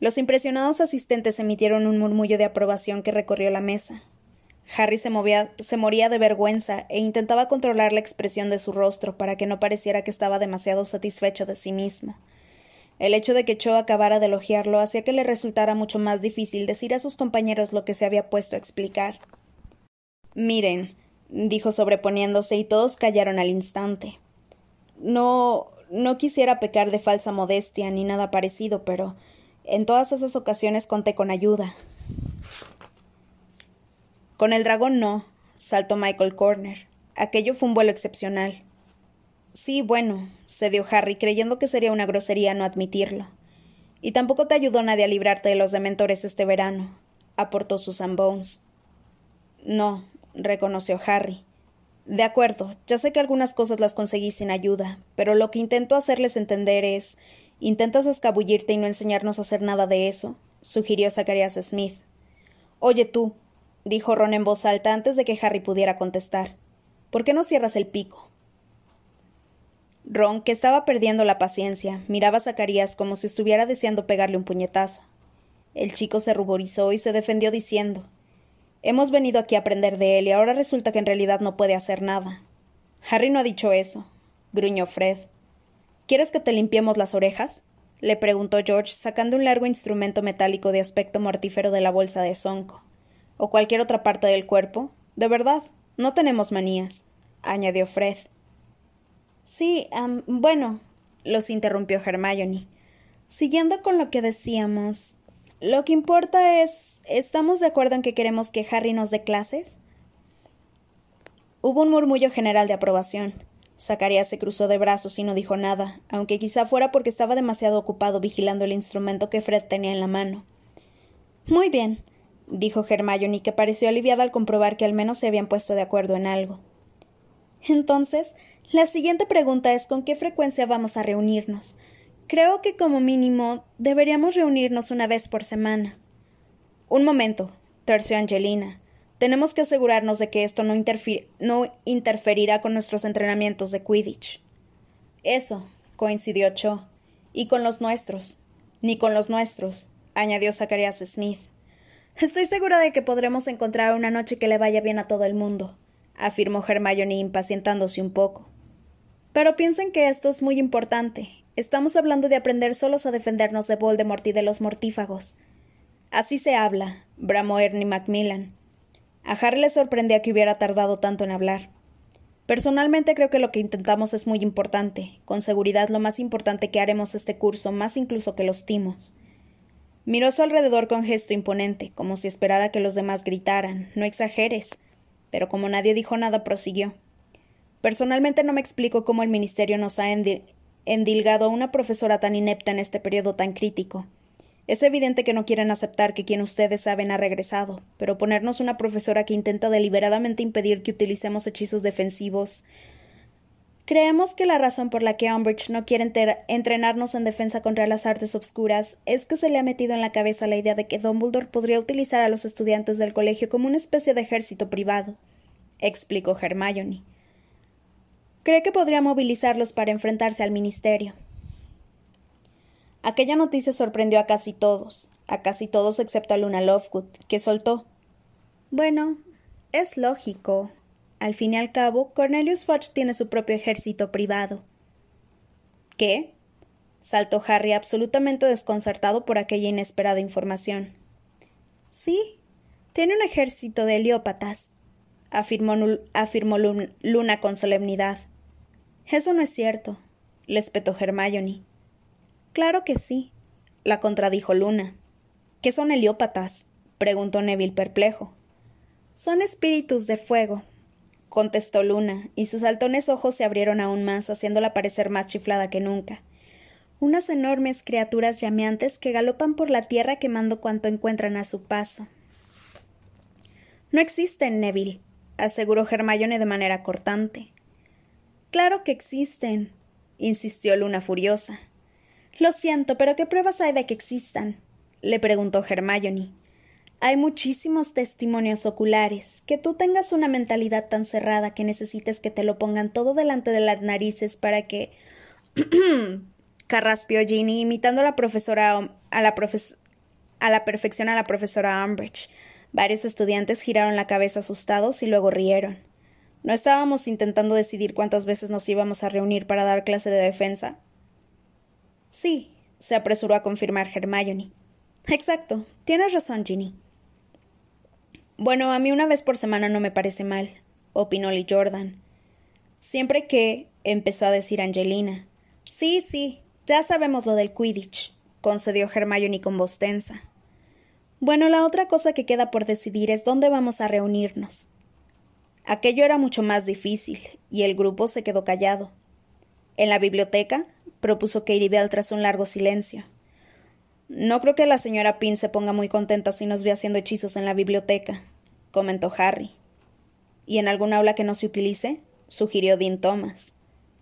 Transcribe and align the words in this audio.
Los 0.00 0.18
impresionados 0.18 0.80
asistentes 0.80 1.38
emitieron 1.38 1.86
un 1.86 1.98
murmullo 1.98 2.36
de 2.36 2.46
aprobación 2.46 3.04
que 3.04 3.12
recorrió 3.12 3.48
la 3.50 3.60
mesa. 3.60 4.02
Harry 4.76 4.98
se, 4.98 5.10
movía, 5.10 5.52
se 5.58 5.76
moría 5.76 6.08
de 6.08 6.18
vergüenza 6.18 6.86
e 6.88 6.98
intentaba 6.98 7.48
controlar 7.48 7.92
la 7.92 8.00
expresión 8.00 8.50
de 8.50 8.58
su 8.58 8.72
rostro 8.72 9.16
para 9.16 9.36
que 9.36 9.46
no 9.46 9.60
pareciera 9.60 10.02
que 10.02 10.10
estaba 10.10 10.38
demasiado 10.38 10.84
satisfecho 10.84 11.46
de 11.46 11.56
sí 11.56 11.72
mismo. 11.72 12.16
El 12.98 13.14
hecho 13.14 13.32
de 13.32 13.44
que 13.44 13.56
Cho 13.56 13.76
acabara 13.76 14.20
de 14.20 14.26
elogiarlo 14.26 14.80
hacía 14.80 15.02
que 15.02 15.12
le 15.12 15.24
resultara 15.24 15.74
mucho 15.74 15.98
más 15.98 16.20
difícil 16.20 16.66
decir 16.66 16.92
a 16.92 16.98
sus 16.98 17.16
compañeros 17.16 17.72
lo 17.72 17.84
que 17.84 17.94
se 17.94 18.04
había 18.04 18.28
puesto 18.28 18.56
a 18.56 18.58
explicar. 18.58 19.20
Miren, 20.34 20.96
dijo 21.28 21.72
sobreponiéndose 21.72 22.56
y 22.56 22.64
todos 22.64 22.96
callaron 22.96 23.38
al 23.38 23.48
instante. 23.48 24.18
No 24.98 25.70
no 25.90 26.18
quisiera 26.18 26.60
pecar 26.60 26.90
de 26.90 26.98
falsa 26.98 27.32
modestia 27.32 27.90
ni 27.90 28.04
nada 28.04 28.30
parecido, 28.30 28.84
pero 28.84 29.16
en 29.64 29.86
todas 29.86 30.12
esas 30.12 30.36
ocasiones 30.36 30.86
conté 30.86 31.14
con 31.14 31.30
ayuda. 31.30 31.74
Con 34.38 34.54
el 34.54 34.62
dragón 34.64 35.00
no, 35.00 35.26
saltó 35.56 35.96
Michael 35.96 36.36
Corner. 36.36 36.86
Aquello 37.16 37.54
fue 37.54 37.68
un 37.68 37.74
vuelo 37.74 37.90
excepcional. 37.90 38.62
Sí, 39.52 39.82
bueno, 39.82 40.30
cedió 40.46 40.86
Harry, 40.90 41.16
creyendo 41.16 41.58
que 41.58 41.66
sería 41.66 41.90
una 41.90 42.06
grosería 42.06 42.54
no 42.54 42.64
admitirlo. 42.64 43.26
Y 44.00 44.12
tampoco 44.12 44.46
te 44.46 44.54
ayudó 44.54 44.84
nadie 44.84 45.02
a 45.02 45.08
librarte 45.08 45.48
de 45.48 45.56
los 45.56 45.72
dementores 45.72 46.24
este 46.24 46.44
verano, 46.44 46.96
aportó 47.36 47.78
Susan 47.78 48.14
Bones. 48.14 48.60
No, 49.64 50.04
reconoció 50.34 51.00
Harry. 51.04 51.44
De 52.06 52.22
acuerdo, 52.22 52.76
ya 52.86 52.96
sé 52.96 53.12
que 53.12 53.18
algunas 53.18 53.54
cosas 53.54 53.80
las 53.80 53.94
conseguí 53.94 54.30
sin 54.30 54.52
ayuda, 54.52 55.00
pero 55.16 55.34
lo 55.34 55.50
que 55.50 55.58
intento 55.58 55.96
hacerles 55.96 56.36
entender 56.36 56.84
es 56.84 57.18
¿Intentas 57.58 58.06
escabullirte 58.06 58.72
y 58.72 58.76
no 58.76 58.86
enseñarnos 58.86 59.40
a 59.40 59.42
hacer 59.42 59.62
nada 59.62 59.88
de 59.88 60.06
eso? 60.06 60.36
sugirió 60.60 61.10
Zacharias 61.10 61.54
Smith. 61.60 61.94
Oye 62.78 63.04
tú, 63.04 63.34
dijo 63.88 64.14
Ron 64.14 64.34
en 64.34 64.44
voz 64.44 64.64
alta 64.64 64.92
antes 64.92 65.16
de 65.16 65.24
que 65.24 65.38
Harry 65.40 65.60
pudiera 65.60 65.96
contestar. 65.96 66.56
¿Por 67.10 67.24
qué 67.24 67.32
no 67.32 67.42
cierras 67.42 67.74
el 67.74 67.86
pico? 67.86 68.28
Ron, 70.04 70.42
que 70.42 70.52
estaba 70.52 70.84
perdiendo 70.84 71.24
la 71.24 71.38
paciencia, 71.38 72.02
miraba 72.06 72.38
a 72.38 72.40
Zacarías 72.40 72.96
como 72.96 73.16
si 73.16 73.26
estuviera 73.26 73.66
deseando 73.66 74.06
pegarle 74.06 74.36
un 74.36 74.44
puñetazo. 74.44 75.02
El 75.74 75.92
chico 75.92 76.20
se 76.20 76.34
ruborizó 76.34 76.92
y 76.92 76.98
se 76.98 77.12
defendió 77.12 77.50
diciendo 77.50 78.04
Hemos 78.82 79.10
venido 79.10 79.40
aquí 79.40 79.54
a 79.54 79.60
aprender 79.60 79.98
de 79.98 80.18
él 80.18 80.28
y 80.28 80.32
ahora 80.32 80.54
resulta 80.54 80.92
que 80.92 80.98
en 80.98 81.06
realidad 81.06 81.40
no 81.40 81.56
puede 81.56 81.74
hacer 81.74 82.02
nada. 82.02 82.42
Harry 83.10 83.30
no 83.30 83.40
ha 83.40 83.42
dicho 83.42 83.72
eso, 83.72 84.06
gruñó 84.52 84.86
Fred. 84.86 85.18
¿Quieres 86.06 86.30
que 86.30 86.40
te 86.40 86.52
limpiemos 86.52 86.96
las 86.96 87.14
orejas? 87.14 87.64
le 88.00 88.16
preguntó 88.16 88.58
George, 88.64 88.92
sacando 88.92 89.36
un 89.36 89.44
largo 89.44 89.66
instrumento 89.66 90.22
metálico 90.22 90.72
de 90.72 90.80
aspecto 90.80 91.20
mortífero 91.20 91.70
de 91.70 91.80
la 91.80 91.90
bolsa 91.90 92.22
de 92.22 92.34
Sonco. 92.34 92.82
¿O 93.38 93.48
cualquier 93.50 93.80
otra 93.80 94.02
parte 94.02 94.26
del 94.26 94.44
cuerpo? 94.44 94.90
De 95.16 95.28
verdad, 95.28 95.62
no 95.96 96.12
tenemos 96.12 96.52
manías, 96.52 97.04
añadió 97.42 97.86
Fred. 97.86 98.18
Sí, 99.44 99.88
bueno, 100.26 100.80
los 101.24 101.48
interrumpió 101.48 102.02
Hermione. 102.04 102.66
Siguiendo 103.28 103.82
con 103.82 103.96
lo 103.96 104.10
que 104.10 104.20
decíamos, 104.20 105.16
lo 105.60 105.84
que 105.84 105.92
importa 105.92 106.62
es 106.62 107.00
¿estamos 107.08 107.60
de 107.60 107.66
acuerdo 107.66 107.94
en 107.94 108.02
que 108.02 108.14
queremos 108.14 108.50
que 108.50 108.66
Harry 108.70 108.92
nos 108.92 109.10
dé 109.10 109.24
clases? 109.24 109.78
Hubo 111.60 111.82
un 111.82 111.90
murmullo 111.90 112.30
general 112.30 112.68
de 112.68 112.74
aprobación. 112.74 113.34
Zacarías 113.78 114.28
se 114.28 114.38
cruzó 114.38 114.68
de 114.68 114.78
brazos 114.78 115.18
y 115.18 115.24
no 115.24 115.34
dijo 115.34 115.56
nada, 115.56 116.00
aunque 116.08 116.38
quizá 116.38 116.66
fuera 116.66 116.90
porque 116.90 117.10
estaba 117.10 117.34
demasiado 117.34 117.78
ocupado 117.78 118.20
vigilando 118.20 118.64
el 118.64 118.72
instrumento 118.72 119.30
que 119.30 119.40
Fred 119.40 119.64
tenía 119.64 119.92
en 119.92 120.00
la 120.00 120.06
mano. 120.06 120.44
Muy 121.46 121.70
bien, 121.70 122.02
dijo 122.50 122.84
Hermione, 122.88 123.42
que 123.42 123.52
pareció 123.52 123.88
aliviada 123.88 124.22
al 124.22 124.30
comprobar 124.30 124.76
que 124.76 124.84
al 124.84 124.92
menos 124.92 125.18
se 125.18 125.26
habían 125.26 125.48
puesto 125.48 125.74
de 125.74 125.82
acuerdo 125.82 126.16
en 126.16 126.26
algo. 126.26 126.60
Entonces, 127.68 128.34
la 128.70 128.86
siguiente 128.86 129.26
pregunta 129.26 129.72
es 129.72 129.86
con 129.86 130.02
qué 130.02 130.14
frecuencia 130.14 130.66
vamos 130.66 130.96
a 130.96 131.02
reunirnos. 131.02 131.76
Creo 132.26 132.60
que 132.60 132.76
como 132.76 133.00
mínimo 133.00 133.64
deberíamos 133.78 134.34
reunirnos 134.34 134.90
una 134.90 135.06
vez 135.06 135.28
por 135.28 135.42
semana. 135.42 135.96
Un 136.88 137.04
momento, 137.04 137.50
terció 137.84 138.18
Angelina. 138.18 138.80
Tenemos 139.18 139.54
que 139.54 139.62
asegurarnos 139.62 140.18
de 140.18 140.30
que 140.30 140.44
esto 140.44 140.62
no, 140.62 140.74
no 141.40 141.74
interferirá 141.84 142.60
con 142.60 142.74
nuestros 142.74 143.04
entrenamientos 143.04 143.70
de 143.70 143.82
Quidditch. 143.82 144.42
Eso, 145.24 145.66
coincidió 145.96 146.50
Cho. 146.50 146.86
Y 147.32 147.46
con 147.48 147.64
los 147.64 147.80
nuestros. 147.80 148.38
Ni 148.80 148.96
con 148.96 149.12
los 149.14 149.28
nuestros, 149.28 149.88
añadió 150.14 150.52
Zacharias 150.52 150.98
Smith. 150.98 151.40
Estoy 152.20 152.46
segura 152.46 152.80
de 152.80 152.92
que 152.92 153.00
podremos 153.00 153.46
encontrar 153.46 153.94
una 153.94 154.10
noche 154.10 154.38
que 154.38 154.48
le 154.48 154.58
vaya 154.58 154.80
bien 154.80 154.98
a 154.98 155.06
todo 155.06 155.22
el 155.22 155.34
mundo, 155.34 155.78
afirmó 156.16 156.64
Hermione 156.66 157.14
impacientándose 157.14 158.02
un 158.02 158.10
poco. 158.10 158.48
Pero 159.32 159.54
piensen 159.54 159.92
que 159.92 160.08
esto 160.08 160.28
es 160.28 160.42
muy 160.42 160.58
importante. 160.58 161.28
Estamos 161.54 161.94
hablando 161.94 162.28
de 162.28 162.34
aprender 162.34 162.74
solos 162.74 163.06
a 163.06 163.12
defendernos 163.12 163.68
de 163.68 163.76
Voldemort 163.76 164.26
y 164.26 164.32
de 164.32 164.42
los 164.42 164.60
mortífagos. 164.60 165.36
Así 166.10 166.38
se 166.38 166.56
habla, 166.56 167.04
bramó 167.18 167.60
Ernie 167.60 167.84
Macmillan. 167.84 168.52
A 169.22 169.34
Harry 169.34 169.60
le 169.60 169.70
sorprendía 169.70 170.20
que 170.20 170.32
hubiera 170.32 170.58
tardado 170.58 170.98
tanto 170.98 171.22
en 171.22 171.30
hablar. 171.30 171.70
Personalmente 172.46 173.14
creo 173.14 173.30
que 173.30 173.38
lo 173.38 173.52
que 173.52 173.60
intentamos 173.60 174.12
es 174.12 174.26
muy 174.26 174.40
importante, 174.40 175.20
con 175.24 175.40
seguridad 175.40 175.88
lo 175.88 176.00
más 176.00 176.18
importante 176.18 176.72
que 176.72 176.80
haremos 176.80 177.14
este 177.14 177.36
curso, 177.36 177.70
más 177.70 177.96
incluso 177.96 178.34
que 178.34 178.42
los 178.42 178.66
timos. 178.66 179.12
Miró 180.08 180.28
a 180.28 180.30
su 180.30 180.40
alrededor 180.40 180.88
con 180.88 181.04
gesto 181.04 181.34
imponente, 181.34 181.92
como 181.94 182.16
si 182.16 182.28
esperara 182.28 182.70
que 182.70 182.80
los 182.80 182.94
demás 182.94 183.24
gritaran 183.24 183.90
No 183.94 184.06
exageres. 184.06 184.70
Pero 185.30 185.50
como 185.50 185.68
nadie 185.68 185.92
dijo 185.92 186.16
nada, 186.16 186.44
prosiguió. 186.44 186.94
Personalmente 187.82 188.42
no 188.42 188.54
me 188.54 188.60
explico 188.62 189.04
cómo 189.04 189.22
el 189.22 189.28
Ministerio 189.28 189.76
nos 189.76 189.98
ha 189.98 190.06
endilgado 190.86 191.44
a 191.44 191.48
una 191.48 191.70
profesora 191.70 192.20
tan 192.20 192.36
inepta 192.36 192.70
en 192.70 192.78
este 192.78 193.00
periodo 193.00 193.34
tan 193.34 193.52
crítico. 193.52 194.06
Es 194.66 194.82
evidente 194.82 195.24
que 195.24 195.34
no 195.34 195.44
quieren 195.44 195.70
aceptar 195.70 196.14
que 196.14 196.24
quien 196.24 196.40
ustedes 196.40 196.80
saben 196.80 197.10
ha 197.10 197.18
regresado, 197.18 197.82
pero 197.98 198.16
ponernos 198.16 198.60
una 198.60 198.78
profesora 198.78 199.24
que 199.24 199.34
intenta 199.34 199.68
deliberadamente 199.68 200.42
impedir 200.42 200.82
que 200.82 200.92
utilicemos 200.92 201.46
hechizos 201.46 201.82
defensivos. 201.82 202.64
Creemos 203.88 204.34
que 204.34 204.44
la 204.44 204.58
razón 204.58 204.90
por 204.90 205.02
la 205.02 205.16
que 205.16 205.32
Umbridge 205.32 205.70
no 205.70 205.86
quiere 205.86 206.12
entrenarnos 206.46 207.14
en 207.14 207.24
defensa 207.24 207.62
contra 207.62 207.86
las 207.86 208.04
artes 208.04 208.34
obscuras 208.34 208.98
es 209.06 209.24
que 209.24 209.38
se 209.38 209.48
le 209.48 209.56
ha 209.56 209.62
metido 209.62 209.94
en 209.94 210.02
la 210.02 210.12
cabeza 210.12 210.46
la 210.46 210.58
idea 210.58 210.74
de 210.74 210.86
que 210.86 210.98
Dumbledore 210.98 211.46
podría 211.46 211.80
utilizar 211.80 212.20
a 212.20 212.28
los 212.28 212.44
estudiantes 212.44 212.98
del 212.98 213.14
colegio 213.14 213.48
como 213.48 213.66
una 213.66 213.78
especie 213.78 214.12
de 214.12 214.20
ejército 214.20 214.68
privado, 214.68 215.14
explicó 215.78 216.36
Hermione. 216.38 217.00
Cree 218.42 218.62
que 218.62 218.72
podría 218.72 219.00
movilizarlos 219.00 219.72
para 219.72 219.90
enfrentarse 219.90 220.42
al 220.42 220.50
ministerio. 220.50 221.14
Aquella 223.02 223.36
noticia 223.36 223.72
sorprendió 223.72 224.18
a 224.18 224.26
casi 224.26 224.52
todos, 224.52 225.08
a 225.28 225.40
casi 225.40 225.66
todos 225.66 225.98
excepto 225.98 226.34
a 226.34 226.36
Luna 226.36 226.60
Lovegood, 226.60 227.06
que 227.26 227.38
soltó. 227.38 227.86
Bueno, 228.70 229.16
es 229.72 229.96
lógico. 229.96 230.72
Al 231.20 231.34
fin 231.34 231.54
y 231.54 231.56
al 231.56 231.72
cabo, 231.72 232.12
Cornelius 232.14 232.64
Fudge 232.64 232.92
tiene 232.92 233.14
su 233.14 233.28
propio 233.28 233.56
ejército 233.56 234.12
privado. 234.12 234.62
¿Qué? 235.96 236.34
saltó 237.00 237.42
Harry 237.46 237.72
absolutamente 237.72 238.46
desconcertado 238.46 239.24
por 239.24 239.38
aquella 239.38 239.68
inesperada 239.68 240.20
información. 240.20 240.92
Sí, 241.90 242.38
tiene 242.92 243.16
un 243.16 243.22
ejército 243.22 243.84
de 243.84 243.96
heliópatas, 243.96 244.70
afirmó, 245.30 245.76
Luna 247.00 247.40
con 247.40 247.56
solemnidad. 247.56 248.18
Eso 249.06 249.32
no 249.32 249.42
es 249.42 249.50
cierto, 249.50 249.98
le 250.46 250.58
espetó 250.58 250.94
Hermione. 250.98 251.62
Claro 252.52 252.84
que 252.84 252.98
sí, 252.98 253.32
la 253.84 254.00
contradijo 254.00 254.54
Luna. 254.54 254.94
¿Qué 255.62 255.72
son 255.72 255.90
heliópatas? 255.90 256.66
preguntó 256.98 257.42
Neville 257.42 257.72
perplejo. 257.72 258.34
Son 259.14 259.42
espíritus 259.42 260.06
de 260.06 260.16
fuego, 260.16 260.62
contestó 261.28 261.82
Luna, 261.82 262.28
y 262.34 262.46
sus 262.46 262.64
altones 262.64 263.08
ojos 263.08 263.34
se 263.34 263.44
abrieron 263.44 263.80
aún 263.80 264.04
más, 264.04 264.30
haciéndola 264.30 264.74
parecer 264.74 265.10
más 265.10 265.26
chiflada 265.26 265.70
que 265.70 265.80
nunca. 265.80 266.22
Unas 267.00 267.28
enormes 267.28 267.82
criaturas 267.82 268.40
llameantes 268.40 268.98
que 268.98 269.12
galopan 269.12 269.54
por 269.54 269.70
la 269.70 269.82
tierra 269.82 270.16
quemando 270.16 270.60
cuanto 270.60 270.88
encuentran 270.88 271.36
a 271.36 271.44
su 271.44 271.62
paso. 271.62 272.08
No 273.92 274.00
existen, 274.00 274.60
Neville, 274.60 275.00
aseguró 275.36 275.86
Hermione 275.88 276.38
de 276.38 276.46
manera 276.46 276.82
cortante. 276.82 277.52
Claro 278.50 278.84
que 278.84 278.92
existen, 278.92 279.70
insistió 280.18 280.76
Luna 280.76 281.00
furiosa. 281.00 281.60
Lo 282.38 282.52
siento, 282.52 282.98
pero 282.98 283.16
¿qué 283.16 283.26
pruebas 283.26 283.60
hay 283.60 283.72
de 283.72 283.86
que 283.86 283.94
existan? 283.94 284.56
le 285.00 285.20
preguntó 285.20 285.64
Hermione. 285.66 286.32
Hay 287.00 287.16
muchísimos 287.16 287.94
testimonios 287.94 288.66
oculares. 288.66 289.42
Que 289.46 289.58
tú 289.58 289.74
tengas 289.74 290.12
una 290.12 290.28
mentalidad 290.28 290.88
tan 290.88 291.04
cerrada 291.04 291.54
que 291.54 291.64
necesites 291.64 292.20
que 292.20 292.30
te 292.30 292.42
lo 292.42 292.58
pongan 292.58 292.92
todo 292.92 293.14
delante 293.14 293.50
de 293.50 293.60
las 293.60 293.82
narices 293.82 294.36
para 294.36 294.66
que. 294.66 294.92
carraspió 296.68 297.26
Ginny, 297.26 297.62
imitando 297.62 298.02
a 298.02 298.04
la 298.04 298.14
profesora 298.14 298.90
a 299.10 299.22
la, 299.22 299.34
a 300.40 300.50
la 300.50 300.64
perfección 300.64 301.08
a 301.08 301.16
la 301.16 301.24
profesora 301.24 301.84
Umbridge. 301.84 302.30
Varios 302.72 303.04
estudiantes 303.04 303.62
giraron 303.62 303.96
la 303.96 304.06
cabeza 304.06 304.40
asustados 304.40 305.02
y 305.02 305.06
luego 305.06 305.30
rieron. 305.30 305.78
¿No 306.44 306.52
estábamos 306.52 307.08
intentando 307.08 307.54
decidir 307.54 307.94
cuántas 307.94 308.26
veces 308.26 308.50
nos 308.50 308.68
íbamos 308.68 309.02
a 309.02 309.08
reunir 309.08 309.46
para 309.46 309.64
dar 309.64 309.82
clase 309.82 310.10
de 310.10 310.20
defensa? 310.20 310.78
Sí, 312.10 312.52
se 312.78 312.94
apresuró 312.94 313.34
a 313.34 313.42
confirmar 313.42 313.88
Hermione. 313.92 314.52
Exacto, 315.06 315.64
tienes 315.84 316.12
razón, 316.12 316.44
Ginny. 316.44 316.74
Bueno, 318.40 318.72
a 318.72 318.78
mí 318.78 318.92
una 318.92 319.06
vez 319.06 319.22
por 319.22 319.36
semana 319.36 319.68
no 319.68 319.80
me 319.80 319.90
parece 319.90 320.22
mal, 320.22 320.50
opinó 320.92 321.32
Lee 321.32 321.44
Jordan. 321.50 322.00
Siempre 322.78 323.26
que, 323.26 323.66
empezó 323.82 324.26
a 324.26 324.30
decir 324.30 324.62
Angelina. 324.62 325.26
Sí, 325.64 326.00
sí, 326.08 326.40
ya 326.64 326.84
sabemos 326.84 327.26
lo 327.26 327.34
del 327.34 327.52
Quidditch, 327.52 328.14
concedió 328.40 328.88
Hermione 328.94 329.40
con 329.40 329.58
voz 329.58 329.80
tensa. 329.80 330.22
Bueno, 331.18 331.48
la 331.48 331.66
otra 331.66 331.88
cosa 331.88 332.12
que 332.12 332.26
queda 332.26 332.52
por 332.52 332.64
decidir 332.64 333.10
es 333.10 333.24
dónde 333.24 333.48
vamos 333.48 333.80
a 333.80 333.88
reunirnos. 333.88 334.68
Aquello 335.64 336.04
era 336.04 336.16
mucho 336.16 336.44
más 336.44 336.64
difícil, 336.64 337.18
y 337.50 337.64
el 337.64 337.74
grupo 337.74 338.06
se 338.06 338.22
quedó 338.22 338.44
callado. 338.44 338.92
¿En 339.76 339.88
la 339.88 339.98
biblioteca? 339.98 340.64
propuso 341.00 341.40
Katie 341.40 341.68
Bell 341.68 341.90
tras 341.90 342.12
un 342.12 342.22
largo 342.22 342.46
silencio. 342.46 343.04
No 344.08 344.40
creo 344.40 344.54
que 344.54 344.66
la 344.66 344.78
señora 344.78 345.18
Pin 345.18 345.36
se 345.36 345.50
ponga 345.50 345.72
muy 345.72 345.88
contenta 345.88 346.32
si 346.32 346.46
nos 346.46 346.62
ve 346.62 346.72
haciendo 346.72 346.98
hechizos 346.98 347.36
en 347.36 347.44
la 347.44 347.52
biblioteca, 347.52 348.22
comentó 348.70 349.12
Harry. 349.16 349.52
¿Y 350.46 350.58
en 350.58 350.66
algún 350.66 350.94
aula 350.94 351.14
que 351.14 351.24
no 351.24 351.34
se 351.34 351.44
utilice? 351.44 352.00
sugirió 352.26 352.78
Dean 352.78 352.98
Thomas. 352.98 353.54